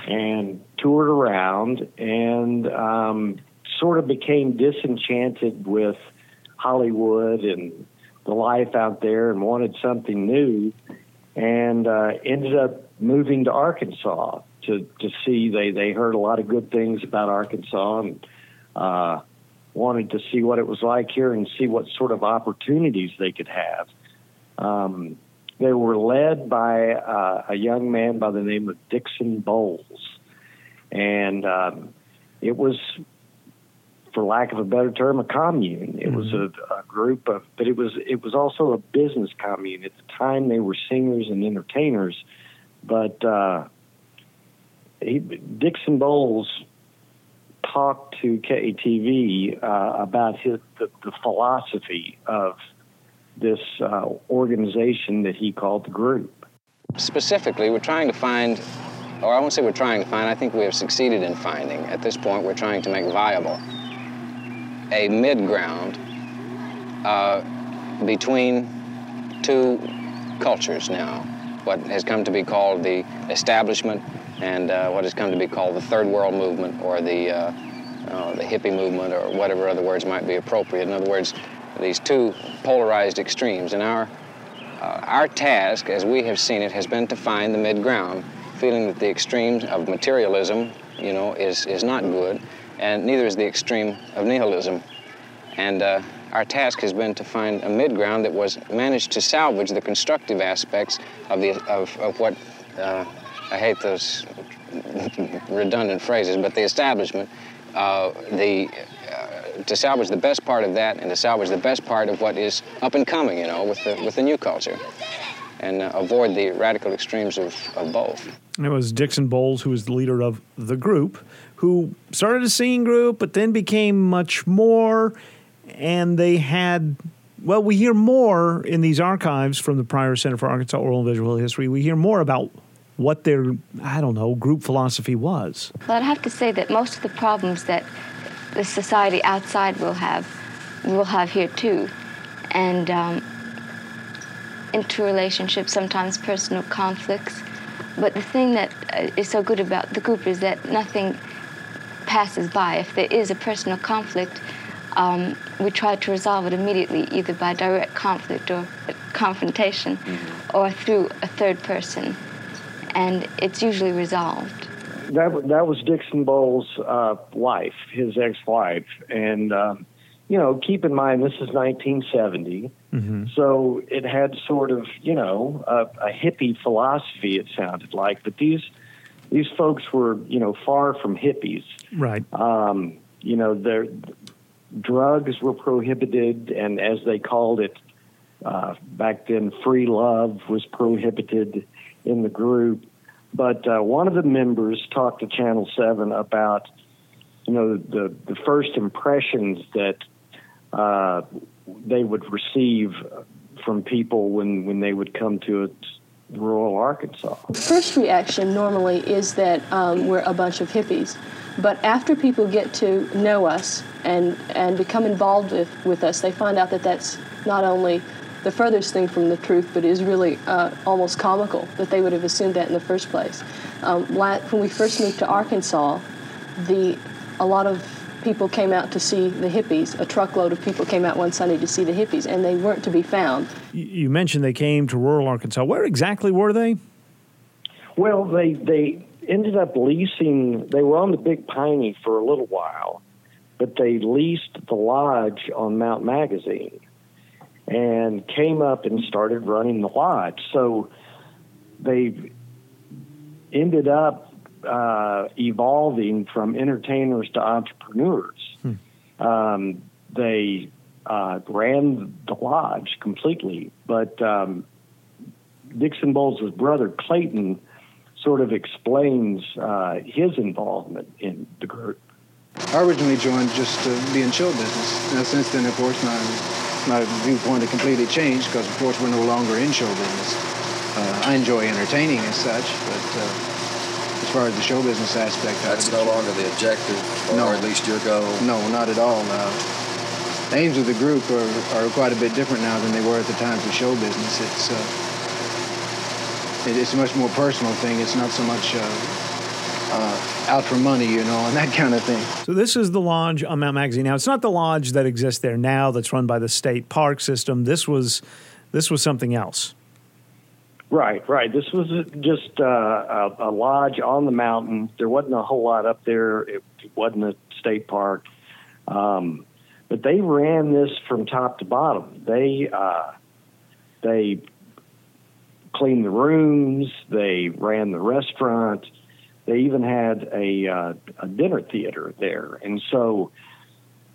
[0.08, 3.40] and toured around and um,
[3.80, 5.98] sort of became disenchanted with
[6.62, 7.88] Hollywood and
[8.26, 10.74] the life out there and wanted something new
[11.36, 16.40] and uh, ended up moving to Arkansas to, to see they, they heard a lot
[16.40, 18.28] of good things about Arkansas and
[18.76, 19.22] uh,
[19.74, 23.32] wanted to see what it was like here and see what sort of opportunities they
[23.32, 23.88] could have.
[24.58, 25.18] Um,
[25.60, 30.20] they were led by uh, a young man by the name of Dixon Bowles.
[30.92, 31.94] And um,
[32.42, 32.78] it was,
[34.14, 36.00] for lack of a better term, a commune.
[36.00, 36.16] It mm-hmm.
[36.16, 39.84] was a, a, group of, but it was it was also a business commune.
[39.84, 42.24] At the time, they were singers and entertainers,
[42.84, 43.68] but uh,
[45.02, 46.64] he, Dixon Bowles
[47.72, 49.68] talked to KATV uh,
[50.02, 52.58] about his the, the philosophy of
[53.38, 56.46] this uh, organization that he called the group.
[56.98, 58.60] Specifically, we're trying to find,
[59.22, 61.80] or I won't say we're trying to find, I think we have succeeded in finding.
[61.86, 63.58] At this point, we're trying to make viable
[64.92, 65.98] a mid ground
[67.06, 67.42] uh,
[68.06, 69.80] between two
[70.40, 71.22] cultures now.
[71.64, 74.02] What has come to be called the establishment
[74.42, 77.52] and uh, what has come to be called the third world movement or the, uh,
[78.08, 80.84] uh the hippie movement or whatever other words might be appropriate.
[80.84, 81.34] In other words,
[81.80, 83.74] these two polarized extremes.
[83.74, 84.10] And our,
[84.82, 88.26] uh, our task, as we have seen it, has been to find the mid ground,
[88.58, 92.42] feeling that the extremes of materialism, you know, is, is not good,
[92.82, 94.84] and neither is the extreme of nihilism.
[95.58, 96.02] And uh,
[96.34, 99.82] our task has been to find a mid ground that was managed to salvage the
[99.82, 102.36] constructive aspects of, the, of, of what,
[102.78, 103.06] uh,
[103.52, 104.26] I hate those
[105.50, 107.30] redundant phrases, but the establishment,
[107.76, 108.70] uh, the
[109.66, 112.38] to salvage the best part of that and to salvage the best part of what
[112.38, 114.78] is up and coming, you know, with the, with the new culture
[115.60, 118.28] and uh, avoid the radical extremes of, of both.
[118.58, 121.24] It was Dixon Bowles, who was the leader of the group,
[121.62, 125.14] who started a singing group, but then became much more.
[125.76, 126.96] And they had,
[127.44, 131.08] well, we hear more in these archives from the Pryor Center for Arkansas Oral and
[131.08, 131.68] Visual History.
[131.68, 132.50] We hear more about
[132.98, 133.46] what their,
[133.84, 135.72] I don't know, group philosophy was.
[135.88, 137.84] Well, I'd have to say that most of the problems that
[138.56, 140.28] the society outside will have,
[140.84, 141.88] will have here too.
[142.50, 143.22] And um,
[144.74, 147.40] interrelationships, sometimes personal conflicts.
[148.00, 148.72] But the thing that
[149.18, 151.16] uh, so good about the group is that nothing
[152.12, 152.76] passes by.
[152.76, 154.42] If there is a personal conflict,
[154.98, 158.68] um, we try to resolve it immediately, either by direct conflict or
[159.14, 160.58] confrontation, mm-hmm.
[160.58, 162.18] or through a third person.
[162.94, 164.68] And it's usually resolved
[165.14, 169.86] that that was Dixon Bowles' uh, wife, his ex-wife, and um,
[170.28, 173.26] you know, keep in mind this is 1970, mm-hmm.
[173.36, 177.38] so it had sort of you know a, a hippie philosophy.
[177.38, 178.62] It sounded like, but these
[179.32, 181.64] these folks were you know far from hippies.
[181.98, 182.24] Right.
[182.34, 183.86] Um, you know, their
[184.80, 187.78] drugs were prohibited, and as they called it
[188.44, 191.68] uh, back then, free love was prohibited
[192.04, 192.86] in the group.
[193.34, 196.68] But uh, one of the members talked to Channel Seven about,
[197.48, 199.98] you know, the the first impressions that
[200.74, 201.22] uh,
[201.86, 202.94] they would receive
[203.64, 205.76] from people when when they would come to it
[206.32, 207.36] rural Arkansas.
[207.54, 211.18] First reaction normally is that um, we're a bunch of hippies,
[211.60, 216.32] but after people get to know us and and become involved with, with us, they
[216.32, 218.02] find out that that's not only
[218.44, 222.14] the furthest thing from the truth, but is really uh, almost comical that they would
[222.14, 223.44] have assumed that in the first place.
[223.84, 226.00] Um, when we first moved to Arkansas,
[226.66, 226.98] the
[227.40, 230.00] a lot of people came out to see the hippies.
[230.00, 232.84] A truckload of people came out one Sunday to see the hippies, and they weren't
[232.84, 233.48] to be found.
[233.74, 235.64] You mentioned they came to rural Arkansas.
[235.64, 236.78] Where exactly were they?
[237.98, 240.68] Well, they they ended up leasing.
[240.68, 243.02] They were on the Big Piney for a little while,
[243.58, 246.80] but they leased the lodge on Mount Magazine
[247.68, 250.40] and came up and started running the lodge.
[250.52, 250.90] So
[251.80, 252.32] they
[253.54, 254.31] ended up
[254.66, 258.58] uh, evolving from entertainers to entrepreneurs.
[258.62, 259.26] Hmm.
[259.26, 259.82] Um,
[260.14, 260.70] they
[261.06, 264.66] uh, ran the lodge completely, but um,
[265.78, 267.60] Dixon Bowles' brother Clayton
[268.18, 272.00] sort of explains uh, his involvement in the group.
[272.74, 275.14] I originally joined just to be in show business.
[275.14, 276.18] Now, since then, of course, my
[276.88, 280.36] my viewpoint had completely changed because, of course, we're no longer in show business.
[280.98, 283.61] Uh, I enjoy entertaining as such, but uh,
[284.22, 286.98] as far as the show business aspect, that's no longer the objective,
[287.32, 288.30] or no, at least your goal.
[288.42, 289.24] No, not at all.
[289.26, 289.50] Now,
[290.52, 293.20] the aims of the group are, are quite a bit different now than they were
[293.20, 294.42] at the time for show business.
[294.42, 298.00] It's uh, it, it's a much more personal thing.
[298.00, 298.80] It's not so much uh,
[299.92, 302.22] uh, out for money, you know, and that kind of thing.
[302.46, 304.04] So this is the lodge on Mount Magazine.
[304.04, 307.22] Now it's not the lodge that exists there now that's run by the state park
[307.22, 307.64] system.
[307.64, 308.22] This was
[308.72, 309.74] this was something else.
[310.92, 311.52] Right, right.
[311.52, 311.88] This was
[312.20, 314.92] just uh, a, a, lodge on the mountain.
[314.98, 316.42] There wasn't a whole lot up there.
[316.42, 316.64] It,
[316.96, 318.26] wasn't a state park,
[318.88, 319.46] um,
[319.88, 322.24] but they ran this from top to bottom.
[322.28, 323.14] They uh,
[324.02, 324.42] they
[325.74, 326.92] cleaned the rooms.
[327.10, 328.86] They ran the restaurant.
[329.46, 333.32] They even had a, uh, a dinner theater there, and so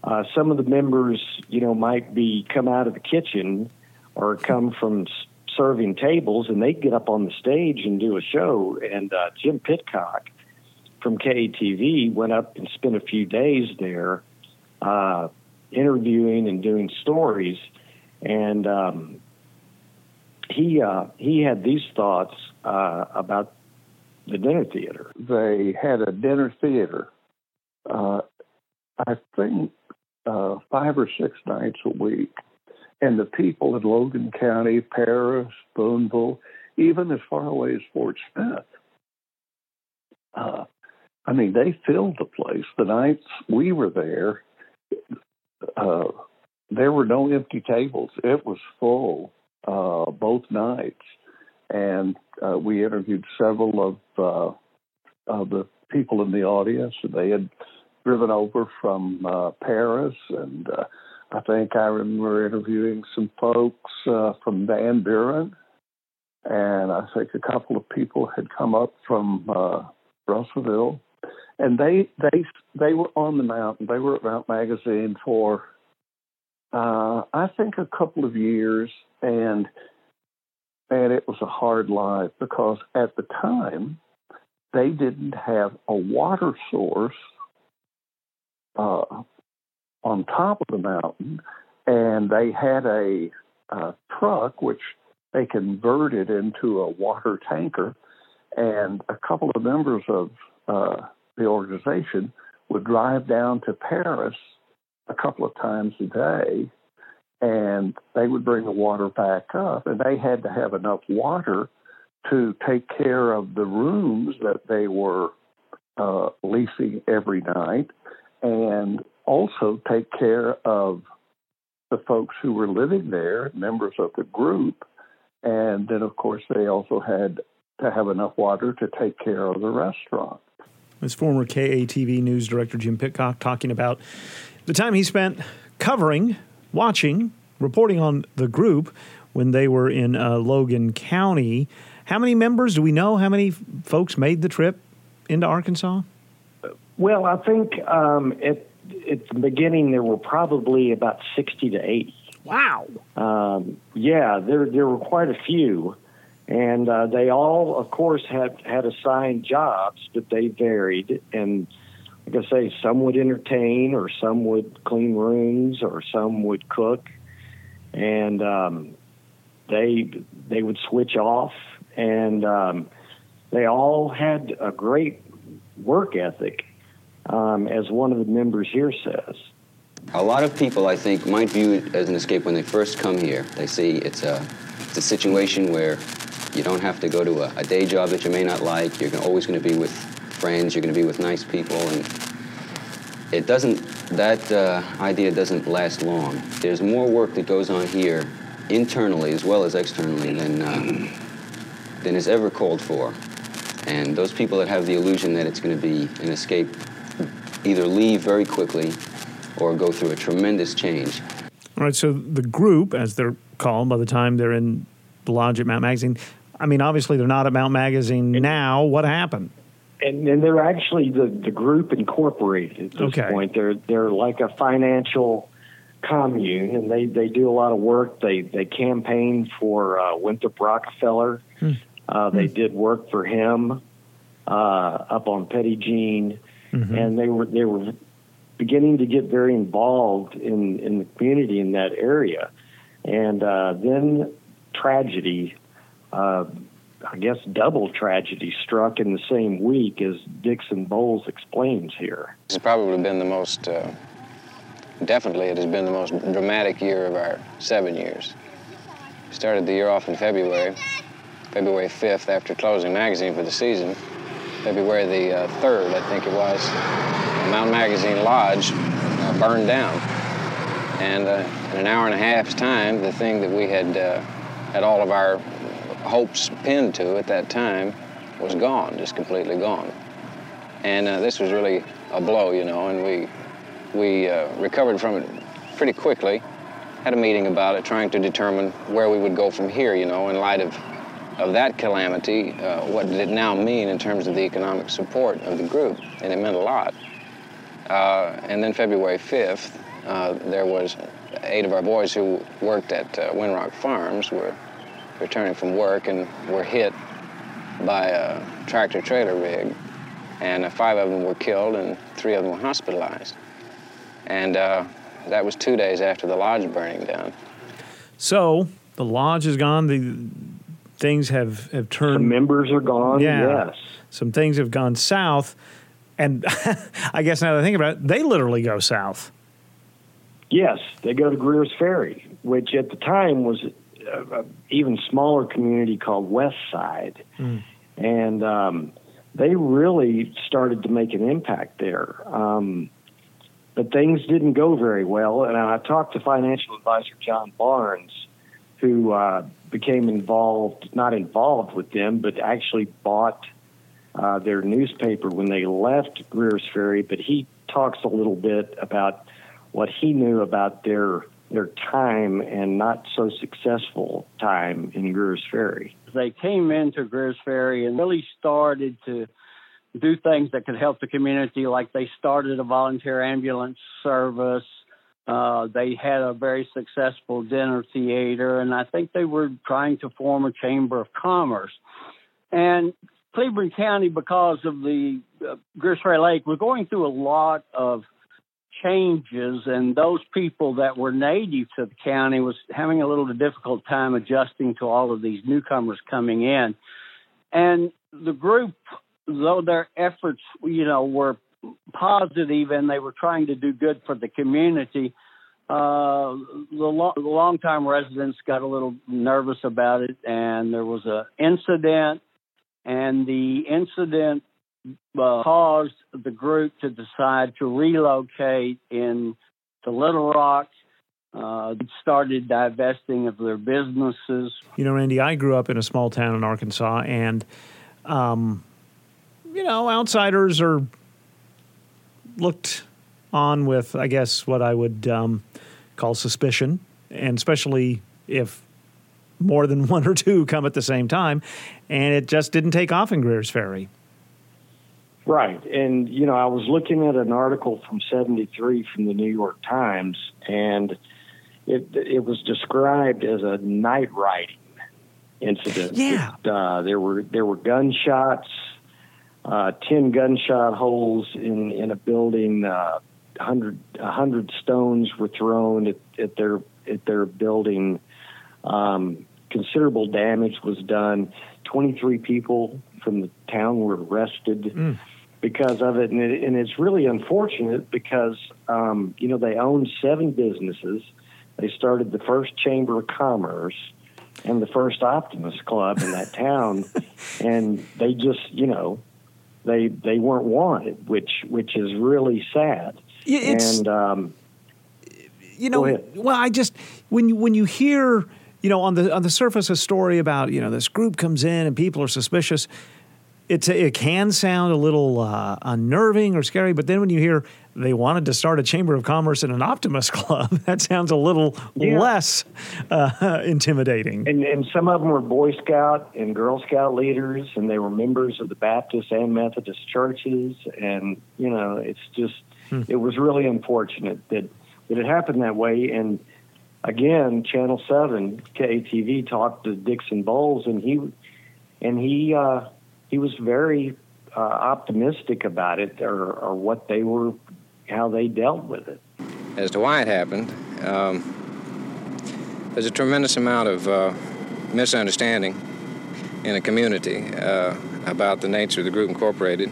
[0.04, 3.70] uh, some of the members, you know, might be come out of the kitchen
[4.14, 5.06] or come from
[5.56, 8.78] serving tables, and they'd get up on the stage and do a show.
[8.82, 10.28] And uh, Jim Pitcock
[11.02, 14.22] from KATV went up and spent a few days there,
[14.82, 15.28] uh,
[15.70, 17.58] interviewing and doing stories,
[18.22, 19.20] and um,
[20.50, 22.34] he uh, he had these thoughts
[22.64, 23.52] uh, about
[24.26, 25.12] the dinner theater.
[25.18, 27.08] They had a dinner theater.
[27.88, 28.22] Uh,
[28.98, 29.72] I think
[30.26, 32.32] uh, five or six nights a week,
[33.00, 36.40] and the people in Logan County, Paris, Boonville,
[36.76, 38.64] even as far away as Fort Smith.
[40.34, 40.64] Uh,
[41.26, 42.64] I mean, they filled the place.
[42.78, 44.42] The nights we were there,
[45.76, 46.12] uh,
[46.70, 48.10] there were no empty tables.
[48.22, 49.32] It was full
[49.66, 51.02] uh, both nights
[51.70, 56.94] and uh, we interviewed several of uh, of the people in the audience.
[57.02, 57.48] They had
[58.04, 60.84] driven over from uh, Paris, and uh,
[61.32, 65.56] I think I remember interviewing some folks uh, from Van Buren,
[66.44, 69.82] and I think a couple of people had come up from uh,
[70.28, 71.00] Russellville,
[71.58, 72.44] and they they
[72.78, 73.86] they were on the mountain.
[73.86, 75.64] They were at Mount Magazine for
[76.72, 79.66] uh, I think a couple of years, and
[80.90, 83.98] and it was a hard life because at the time
[84.72, 87.14] they didn't have a water source
[88.76, 89.22] uh,
[90.06, 91.40] on top of the mountain,
[91.86, 93.28] and they had a,
[93.70, 94.80] a truck which
[95.32, 97.96] they converted into a water tanker,
[98.56, 100.30] and a couple of members of
[100.68, 100.96] uh,
[101.36, 102.32] the organization
[102.68, 104.36] would drive down to Paris
[105.08, 106.70] a couple of times a day
[107.40, 111.68] and they would bring the water back up, and they had to have enough water
[112.30, 115.28] to take care of the rooms that they were
[115.98, 117.90] uh, leasing every night,
[118.42, 121.02] and also take care of
[121.90, 124.84] the folks who were living there, members of the group,
[125.42, 127.40] and then of course they also had
[127.80, 130.40] to have enough water to take care of the restaurant.
[131.02, 134.00] As former KATV news director Jim Pitcock talking about
[134.64, 135.38] the time he spent
[135.78, 136.36] covering
[136.72, 138.94] watching, reporting on the group
[139.32, 141.68] when they were in uh, Logan County.
[142.06, 143.16] How many members do we know?
[143.16, 144.78] How many folks made the trip
[145.28, 146.02] into Arkansas?
[146.98, 148.66] Well, I think um, at,
[149.10, 152.14] at the beginning there were probably about 60 to 80.
[152.44, 152.86] Wow.
[153.16, 155.96] Um, yeah, there there were quite a few,
[156.46, 161.22] and uh, they all, of course, had had assigned jobs, but they varied.
[161.32, 161.66] And
[162.26, 167.08] like I say, some would entertain, or some would clean rooms, or some would cook,
[167.92, 168.96] and um,
[169.68, 170.10] they
[170.48, 171.52] they would switch off,
[171.96, 172.90] and um,
[173.50, 175.20] they all had a great
[175.82, 176.64] work ethic,
[177.28, 179.36] um, as one of the members here says.
[180.14, 182.98] A lot of people, I think, might view it as an escape when they first
[182.98, 183.42] come here.
[183.56, 184.44] They see it's a
[184.78, 185.98] it's a situation where
[186.54, 189.00] you don't have to go to a, a day job that you may not like.
[189.00, 189.90] You're always going to be with
[190.36, 192.08] friends, you're going to be with nice people, and
[193.32, 193.76] it doesn't,
[194.10, 196.40] that uh, idea doesn't last long.
[196.60, 198.26] There's more work that goes on here
[198.70, 201.08] internally as well as externally than, uh,
[202.02, 203.12] than is ever called for.
[203.86, 206.68] And those people that have the illusion that it's going to be an escape
[207.66, 208.92] either leave very quickly
[209.58, 211.20] or go through a tremendous change.
[211.78, 214.86] All right, so the group, as they're called by the time they're in
[215.24, 216.16] the lodge at Mount Magazine,
[216.58, 218.84] I mean, obviously they're not at Mount Magazine now.
[218.84, 219.50] What happened?
[220.00, 223.28] and, and they're actually the, the group incorporated at this okay.
[223.30, 223.54] point.
[223.54, 225.48] They're they're like a financial
[226.02, 228.20] commune, and they, they do a lot of work.
[228.20, 231.42] They they campaign for uh, Winthrop Rockefeller.
[231.58, 231.72] Hmm.
[232.08, 232.54] Uh, they hmm.
[232.54, 233.82] did work for him
[234.46, 236.38] uh, up on Petit Jean,
[236.76, 236.94] mm-hmm.
[236.94, 237.92] and they were they were
[238.58, 242.50] beginning to get very involved in in the community in that area,
[243.04, 244.32] and uh, then
[244.74, 245.54] tragedy.
[246.12, 246.44] Uh,
[247.06, 252.36] I guess, double tragedy struck in the same week as Dixon Bowles explains here.
[252.46, 253.90] It's probably been the most, uh,
[255.04, 258.34] definitely, it has been the most dramatic year of our seven years.
[259.28, 260.74] We started the year off in February.
[261.52, 263.96] February 5th, after closing magazine for the season,
[264.66, 266.60] February the uh, 3rd, I think it was,
[267.52, 269.94] Mountain Magazine Lodge uh, burned down.
[271.00, 274.18] And uh, in an hour and a half's time, the thing that we had uh,
[274.72, 275.38] had all of our
[276.02, 277.94] hopes pinned to at that time
[278.40, 279.92] was gone, just completely gone.
[280.82, 283.28] And uh, this was really a blow, you know, and we
[283.96, 285.28] we recovered from it
[285.76, 286.42] pretty quickly.
[287.04, 290.06] Had a meeting about it, trying to determine where we would go from here, you
[290.06, 290.76] know, in light of
[291.38, 295.40] of that calamity, uh, what did it now mean in terms of the economic support
[295.42, 296.94] of the group, and it meant a lot.
[297.90, 300.96] Uh, and then February 5th, uh, there was
[301.42, 304.54] eight of our boys who worked at uh, Winrock Farms were
[305.20, 306.92] returning from work and were hit
[307.84, 309.74] by a tractor trailer rig,
[310.40, 313.34] and uh, five of them were killed and three of them were hospitalized.
[314.26, 314.84] And uh,
[315.28, 317.32] that was two days after the lodge burning down.
[318.18, 319.86] So the lodge is gone.
[319.86, 320.28] The
[320.96, 322.16] things have, have turned.
[322.16, 323.20] Some members are gone.
[323.20, 323.66] Yeah.
[323.66, 323.76] Yes.
[324.10, 325.56] Some things have gone south.
[326.18, 326.44] And
[327.12, 329.30] I guess now that I think about it, they literally go south.
[330.50, 335.96] Yes, they go to Greer's Ferry, which at the time was an even smaller community
[335.96, 337.24] called West Side.
[337.38, 337.64] Mm.
[337.96, 338.92] And um,
[339.34, 342.22] they really started to make an impact there.
[342.26, 342.90] Um,
[343.74, 345.44] but things didn't go very well.
[345.44, 348.12] And I talked to financial advisor John Barnes,
[348.80, 353.44] who uh, became involved, not involved with them, but actually bought
[354.14, 357.02] uh, their newspaper when they left Greer's Ferry.
[357.02, 359.26] But he talks a little bit about
[359.72, 365.96] what he knew about their their time and not so successful time in Greer's Ferry.
[366.12, 369.28] They came into Greer's Ferry and really started to
[369.96, 374.64] do things that could help the community, like they started a volunteer ambulance service.
[375.26, 380.10] Uh, they had a very successful dinner theater, and I think they were trying to
[380.10, 381.72] form a chamber of commerce.
[382.52, 382.92] And
[383.34, 385.56] Cleburne County, because of the uh,
[386.02, 388.04] Ferry Lake, was going through a lot of
[388.82, 393.84] changes, and those people that were native to the county was having a little difficult
[393.88, 396.74] time adjusting to all of these newcomers coming in.
[397.52, 398.74] And the group,
[399.26, 401.36] though their efforts, you know, were
[401.92, 405.14] positive and they were trying to do good for the community,
[405.68, 406.34] uh,
[406.70, 411.24] the, lo- the longtime residents got a little nervous about it, and there was an
[411.38, 412.22] incident,
[412.84, 414.44] and the incident
[415.18, 419.36] uh, caused the group to decide to relocate in
[419.84, 420.68] to Little Rock.
[421.34, 424.54] Uh, started divesting of their businesses.
[424.76, 427.44] You know, Randy, I grew up in a small town in Arkansas, and,
[428.06, 428.64] um,
[429.52, 430.80] you know, outsiders are
[432.36, 432.84] looked
[433.32, 435.42] on with, I guess, what I would um,
[435.96, 436.80] call suspicion,
[437.10, 438.62] and especially if
[439.38, 441.42] more than one or two come at the same time,
[441.88, 443.88] and it just didn't take off in Greer's Ferry.
[445.26, 445.64] Right.
[445.66, 449.58] And, you know, I was looking at an article from 73 from the New York
[449.68, 450.16] Times,
[450.46, 450.96] and
[451.66, 454.56] it, it was described as a night riding
[455.40, 455.96] incident.
[455.96, 456.34] Yeah.
[456.44, 458.48] It, uh, there were there were gunshots,
[459.46, 462.98] uh, 10 gunshot holes in, in a building, uh,
[463.36, 468.00] 100, 100 stones were thrown at, at their at their building.
[468.64, 471.32] Um, considerable damage was done.
[471.64, 474.98] 23 people from the town were arrested Mm.
[475.40, 476.10] because of it.
[476.10, 478.36] And, it, and it's really unfortunate because,
[478.68, 481.02] um, you know, they own seven businesses.
[481.56, 483.76] They started the first Chamber of Commerce
[484.44, 486.84] and the first Optimist Club in that town.
[487.40, 489.00] and they just, you know,
[489.66, 492.98] they they weren't wanted, which which is really sad.
[493.26, 494.34] It's- and um,
[495.58, 495.82] you know,
[496.14, 496.74] well, I just
[497.08, 498.24] when you when you hear,
[498.62, 501.44] you know, on the on the surface a story about you know this group comes
[501.44, 502.68] in and people are suspicious,
[503.48, 506.72] it's it can sound a little uh, unnerving or scary.
[506.72, 507.44] But then when you hear
[507.76, 511.16] they wanted to start a chamber of commerce and an optimist club, that sounds a
[511.16, 511.98] little Yeah.
[511.98, 512.44] less
[512.90, 514.26] uh, intimidating.
[514.28, 517.90] And, and some of them were Boy Scout and Girl Scout leaders, and they were
[517.90, 520.56] members of the Baptist and Methodist churches.
[520.80, 522.34] And, you know, it's just,
[522.88, 524.48] it was really unfortunate that,
[524.88, 525.90] that it happened that way.
[525.90, 526.18] And
[526.82, 531.00] again, Channel 7, KATV, talked to Dixon Bowles, and he,
[531.82, 532.68] and he, uh,
[533.08, 533.96] he was very
[534.36, 537.32] uh, optimistic about it or, or what they were,
[537.88, 539.00] how they dealt with it.
[539.56, 540.52] As to why it happened,
[540.84, 541.32] um,
[542.74, 544.12] there's a tremendous amount of uh,
[544.72, 545.54] misunderstanding
[546.44, 547.74] in a community uh,
[548.06, 549.70] about the nature of the group incorporated.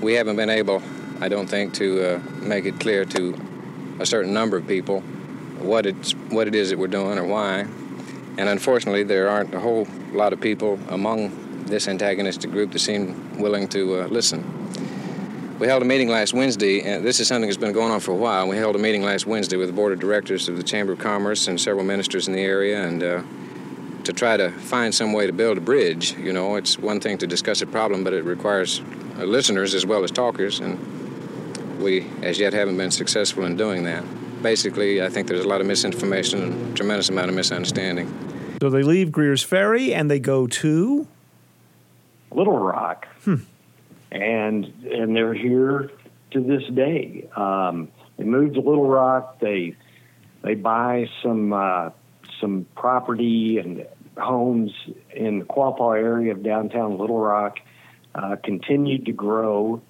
[0.00, 0.82] We haven't been able,
[1.20, 3.36] I don't think, to uh, make it clear to
[4.00, 5.00] a certain number of people
[5.60, 7.66] what it's what it is that we're doing or why.
[8.38, 13.38] And unfortunately, there aren't a whole lot of people among this antagonistic group that seem
[13.38, 14.57] willing to uh, listen.
[15.58, 18.12] We held a meeting last Wednesday, and this is something that's been going on for
[18.12, 18.46] a while.
[18.46, 21.00] We held a meeting last Wednesday with the board of directors of the Chamber of
[21.00, 23.22] Commerce and several ministers in the area, and uh,
[24.04, 26.16] to try to find some way to build a bridge.
[26.16, 28.80] You know, it's one thing to discuss a problem, but it requires
[29.18, 30.78] uh, listeners as well as talkers, and
[31.80, 34.04] we, as yet, haven't been successful in doing that.
[34.40, 38.06] Basically, I think there's a lot of misinformation and a tremendous amount of misunderstanding.
[38.62, 41.08] So they leave Greer's Ferry and they go to
[42.30, 43.08] Little Rock.
[43.24, 43.36] Hmm.
[44.10, 45.90] And and they're here
[46.30, 47.28] to this day.
[47.36, 49.38] Um, they moved to Little Rock.
[49.40, 49.76] They
[50.42, 51.90] they buy some uh,
[52.40, 53.86] some property and
[54.16, 54.72] homes
[55.14, 57.58] in the Quapaw area of downtown Little Rock.
[58.14, 59.80] Uh, continued to grow,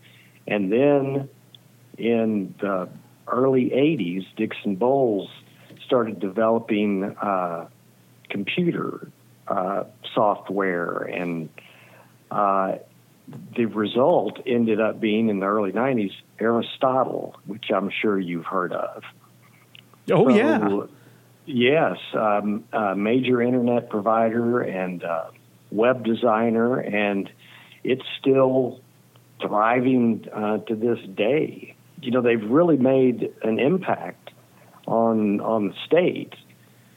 [0.46, 1.28] and then
[1.96, 2.88] in the
[3.26, 5.30] early 80s, Dixon Bowles
[5.86, 7.68] started developing uh,
[8.28, 9.10] computer
[9.46, 11.48] uh, software, and
[12.30, 12.76] uh,
[13.56, 18.72] the result ended up being in the early 90s Aristotle, which I'm sure you've heard
[18.72, 19.02] of.
[20.10, 20.86] Oh, so, yeah.
[21.46, 25.30] Yes, um, a major internet provider and uh,
[25.70, 27.30] web designer, and
[27.84, 28.80] it's still
[29.40, 34.30] thriving uh, to this day you know they've really made an impact
[34.86, 36.34] on on the state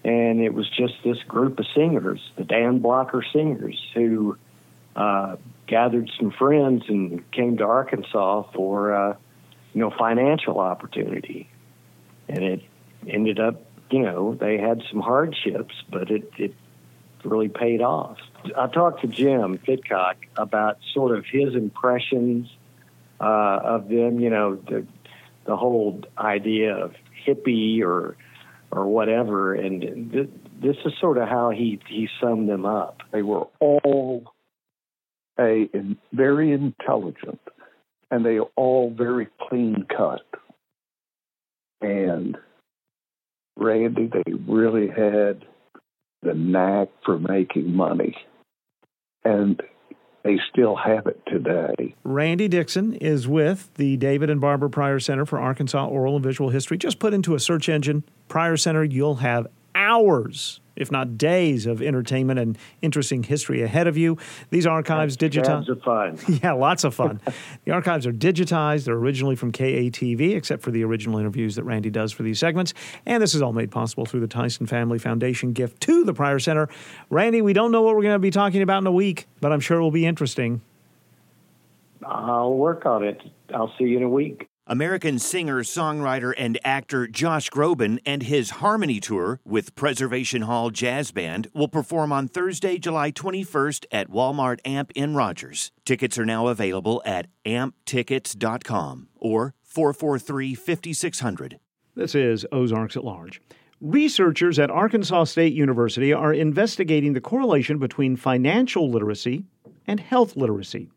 [0.04, 4.38] and it was just this group of singers the dan blocker singers who
[4.96, 5.36] uh,
[5.72, 9.16] gathered some friends and came to arkansas for uh,
[9.74, 11.50] you know financial opportunity
[12.28, 12.62] and it
[13.08, 16.54] ended up you know they had some hardships but it it
[17.24, 18.18] really paid off
[18.58, 22.50] i talked to jim pitcock about sort of his impressions
[23.22, 24.20] uh, of them.
[24.20, 24.86] You know, the
[25.46, 26.96] the whole idea of
[27.26, 28.18] hippie or
[28.72, 29.54] or whatever.
[29.54, 33.02] And th- this is sort of how he he summed them up.
[33.12, 34.34] They were all
[35.40, 37.42] a in, very intelligent,
[38.10, 40.26] and they are all very clean cut.
[41.82, 42.38] And
[43.58, 45.46] Randy, they really had
[46.22, 48.16] the knack for making money.
[49.24, 49.62] And
[50.24, 51.96] they still have it today.
[52.04, 56.52] Randy Dixon is with the David and Barbara Pryor Center for Arkansas Oral and Visual
[56.52, 56.78] History.
[56.78, 61.82] Just put into a search engine Pryor Center, you'll have hours if not days of
[61.82, 64.18] entertainment and interesting history ahead of you.
[64.50, 65.70] These archives digitized.
[65.70, 66.18] of fun.
[66.44, 67.22] yeah, lots of fun.
[67.66, 68.86] the archives are digitized.
[68.86, 72.74] They're originally from KATV, except for the original interviews that Randy does for these segments.
[73.06, 76.40] And this is all made possible through the Tyson Family Foundation gift to the Pryor
[76.40, 76.70] Center.
[77.10, 79.52] Randy, we don't know what we're going to be talking about in a week, but
[79.52, 80.62] I'm sure it will be interesting.
[82.04, 83.22] I'll work on it.
[83.54, 84.51] I'll see you in a week.
[84.72, 91.12] American singer, songwriter, and actor Josh Groban and his Harmony Tour with Preservation Hall Jazz
[91.12, 95.74] Band will perform on Thursday, July 21st at Walmart Amp in Rogers.
[95.84, 101.60] Tickets are now available at amptickets.com or 443 5600.
[101.96, 103.42] This is Ozarks at Large.
[103.82, 109.44] Researchers at Arkansas State University are investigating the correlation between financial literacy
[109.86, 110.90] and health literacy.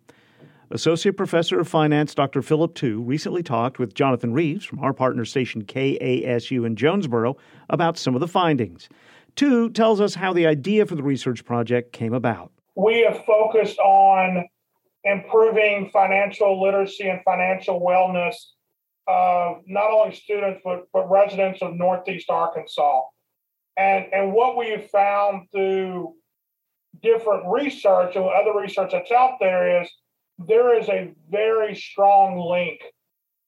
[0.71, 2.41] Associate Professor of Finance Dr.
[2.41, 7.37] Philip Tu recently talked with Jonathan Reeves from our partner station KASU in Jonesboro
[7.69, 8.89] about some of the findings.
[9.37, 12.51] Tu tells us how the idea for the research project came about.
[12.77, 14.47] We have focused on
[15.05, 18.35] improving financial literacy and financial wellness
[19.07, 23.03] of not only students but, but residents of Northeast Arkansas.
[23.77, 26.15] And, and what we have found through
[27.03, 29.91] different research and other research that's out there is
[30.39, 32.81] there is a very strong link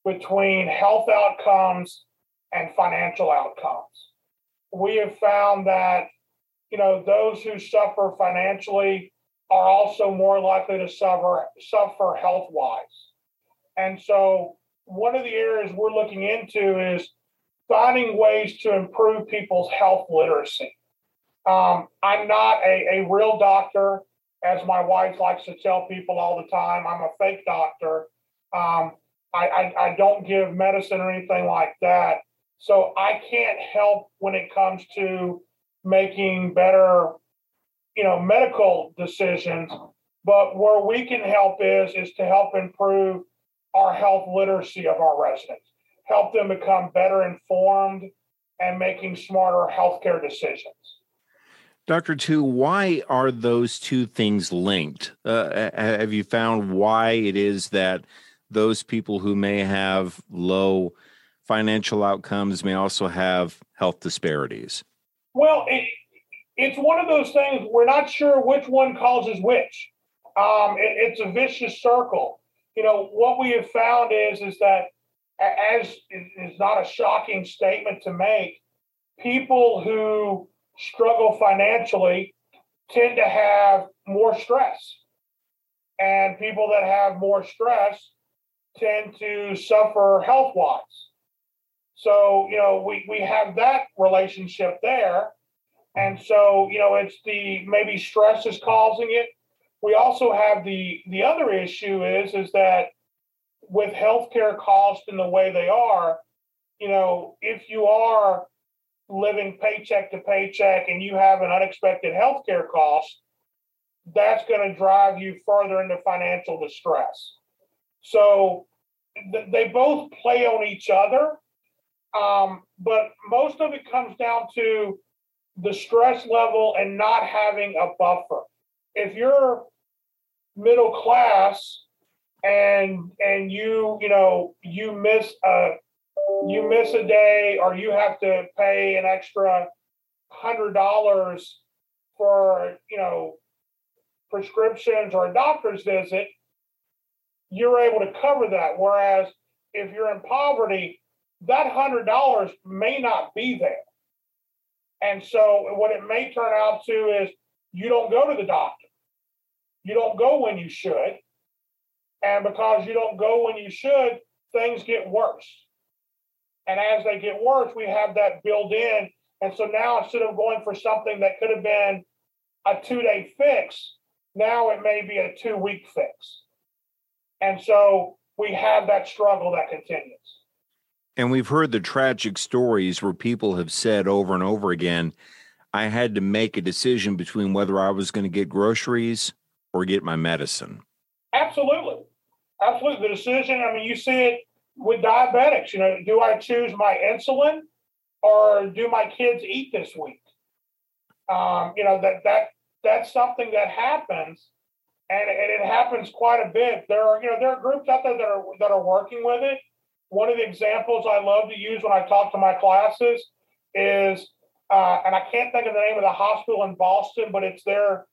[0.05, 2.05] between health outcomes
[2.53, 4.11] and financial outcomes.
[4.71, 6.07] We have found that,
[6.71, 9.11] you know, those who suffer financially
[9.49, 13.11] are also more likely to suffer suffer health wise.
[13.77, 17.09] And so one of the areas we're looking into is
[17.67, 20.75] finding ways to improve people's health literacy.
[21.47, 24.01] Um, I'm not a, a real doctor
[24.47, 28.05] as my wife likes to tell people all the time, I'm a fake doctor.
[28.55, 28.93] Um,
[29.33, 32.17] I, I, I don't give medicine or anything like that.
[32.59, 35.41] So I can't help when it comes to
[35.83, 37.11] making better,
[37.95, 39.71] you know, medical decisions.
[40.23, 43.23] But where we can help is is to help improve
[43.75, 45.71] our health literacy of our residents,
[46.05, 48.03] help them become better informed
[48.59, 50.96] and making smarter healthcare decisions.
[51.87, 52.17] Dr.
[52.17, 55.13] Tu, why are those two things linked?
[55.23, 58.03] Uh, have you found why it is that
[58.49, 60.93] those people who may have low
[61.47, 64.83] financial outcomes may also have health disparities?
[65.33, 65.87] Well, it,
[66.57, 69.89] it's one of those things we're not sure which one causes which.
[70.37, 72.41] Um, it, it's a vicious circle.
[72.75, 74.85] You know what we have found is is that
[75.39, 78.61] as is not a shocking statement to make,
[79.19, 82.33] people who struggle financially
[82.89, 84.99] tend to have more stress,
[85.99, 88.11] and people that have more stress
[88.77, 90.81] tend to suffer health wise.
[91.95, 95.29] So, you know, we, we have that relationship there.
[95.95, 99.29] And so, you know, it's the maybe stress is causing it.
[99.81, 102.87] We also have the the other issue is is that
[103.63, 106.19] with healthcare costs and the way they are,
[106.79, 108.45] you know, if you are
[109.09, 113.21] living paycheck to paycheck and you have an unexpected healthcare cost,
[114.15, 117.35] that's going to drive you further into financial distress.
[118.01, 118.67] So
[119.31, 121.37] th- they both play on each other.
[122.17, 124.99] Um, but most of it comes down to
[125.57, 128.43] the stress level and not having a buffer.
[128.95, 129.63] If you're
[130.55, 131.83] middle class
[132.43, 135.71] and and you you know you miss a
[136.47, 139.67] you miss a day or you have to pay an extra
[140.29, 141.59] hundred dollars
[142.17, 143.35] for you know
[144.29, 146.27] prescriptions or a doctor's visit
[147.49, 148.77] you're able to cover that.
[148.77, 149.27] Whereas
[149.73, 151.01] if you're in poverty
[151.45, 153.77] that hundred dollars may not be there.
[155.01, 157.29] And so what it may turn out to is
[157.73, 158.87] you don't go to the doctor.
[159.83, 161.17] You don't go when you should.
[162.23, 164.19] And because you don't go when you should,
[164.51, 165.47] things get worse.
[166.67, 169.09] And as they get worse, we have that built in.
[169.41, 172.03] And so now instead of going for something that could have been
[172.65, 173.95] a two day fix,
[174.35, 176.43] now it may be a two week fix.
[177.41, 180.19] And so we have that struggle that continues.
[181.15, 185.13] And we've heard the tragic stories where people have said over and over again,
[185.73, 189.33] I had to make a decision between whether I was going to get groceries
[189.73, 190.81] or get my medicine.
[191.33, 192.03] Absolutely.
[192.61, 193.07] Absolutely.
[193.07, 194.41] The decision, I mean, you see it
[194.77, 195.73] with diabetics.
[195.73, 197.61] You know, do I choose my insulin
[198.21, 200.21] or do my kids eat this week?
[201.29, 202.49] Um, you know, that that
[202.83, 204.47] that's something that happens
[205.09, 206.85] and, and it happens quite a bit.
[206.89, 209.43] There are, you know, there are groups out there that are that are working with
[209.43, 209.59] it.
[210.09, 213.21] One of the examples I love to use when I talk to my classes
[213.73, 214.29] is,
[214.69, 217.63] uh, and I can't think of the name of the hospital in Boston, but it's
[217.63, 218.05] their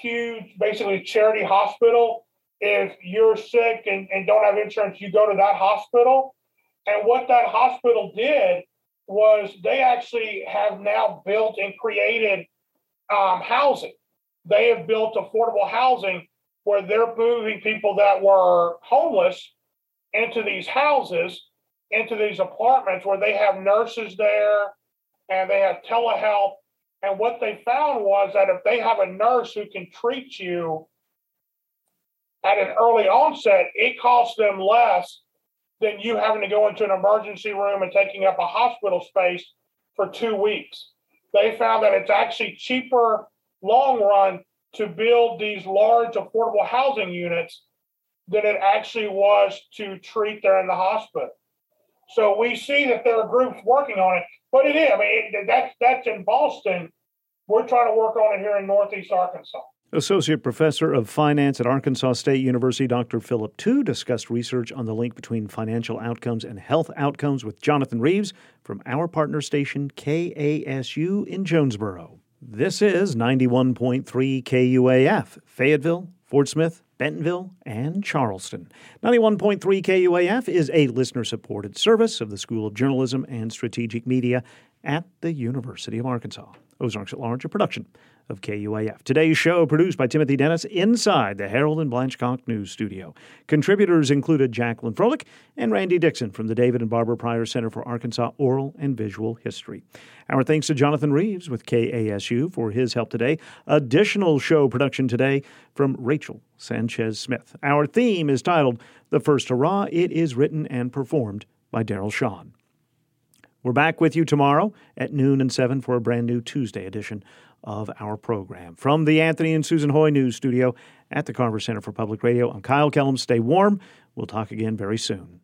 [0.00, 2.26] huge, basically charity hospital
[2.60, 6.34] if you're sick and, and don't have insurance, you go to that hospital.
[6.86, 8.64] And what that hospital did
[9.06, 12.46] was they actually have now built and created
[13.10, 13.92] um, housing.
[14.44, 16.26] They have built affordable housing
[16.64, 19.54] where they're moving people that were homeless
[20.12, 21.46] into these houses,
[21.90, 24.66] into these apartments where they have nurses there
[25.30, 26.54] and they have telehealth.
[27.02, 30.86] And what they found was that if they have a nurse who can treat you
[32.44, 35.20] at an early onset, it costs them less
[35.80, 39.44] than you having to go into an emergency room and taking up a hospital space
[39.96, 40.90] for two weeks.
[41.32, 43.26] They found that it's actually cheaper
[43.62, 44.40] long run
[44.74, 47.62] to build these large affordable housing units
[48.28, 51.30] than it actually was to treat there in the hospital.
[52.10, 54.90] So we see that there are groups working on it, but it is.
[54.92, 56.90] I mean, it, that's that's in Boston.
[57.46, 59.60] We're trying to work on it here in Northeast Arkansas.
[59.90, 63.20] Associate Professor of Finance at Arkansas State University, Dr.
[63.20, 67.98] Philip Tu, discussed research on the link between financial outcomes and health outcomes with Jonathan
[67.98, 72.20] Reeves from our partner station, KASU in Jonesboro.
[72.42, 74.04] This is 91.3
[74.44, 78.70] KUAF, Fayetteville, Fort Smith, Bentonville, and Charleston.
[79.02, 84.42] 91.3 KUAF is a listener supported service of the School of Journalism and Strategic Media
[84.84, 86.52] at the University of Arkansas.
[86.78, 87.86] Ozarks at Large, a production
[88.28, 89.02] of KUAF.
[89.02, 93.14] Today's show produced by Timothy Dennis inside the Harold and Blanchcock News Studio.
[93.46, 95.24] Contributors included Jacqueline Froelich
[95.56, 99.34] and Randy Dixon from the David and Barbara Pryor Center for Arkansas Oral and Visual
[99.34, 99.82] History.
[100.28, 103.38] Our thanks to Jonathan Reeves with KASU for his help today.
[103.66, 105.42] Additional show production today
[105.74, 107.56] from Rachel Sanchez Smith.
[107.62, 109.86] Our theme is titled The First Hurrah.
[109.90, 112.52] It is written and performed by Daryl Sean.
[113.64, 117.24] We're back with you tomorrow at noon and 7 for a brand new Tuesday edition
[117.64, 118.74] of our program.
[118.74, 120.74] From the Anthony and Susan Hoy News Studio
[121.10, 123.16] at the Carver Center for Public Radio, I'm Kyle Kellum.
[123.16, 123.80] Stay warm.
[124.14, 125.40] We'll talk again very soon.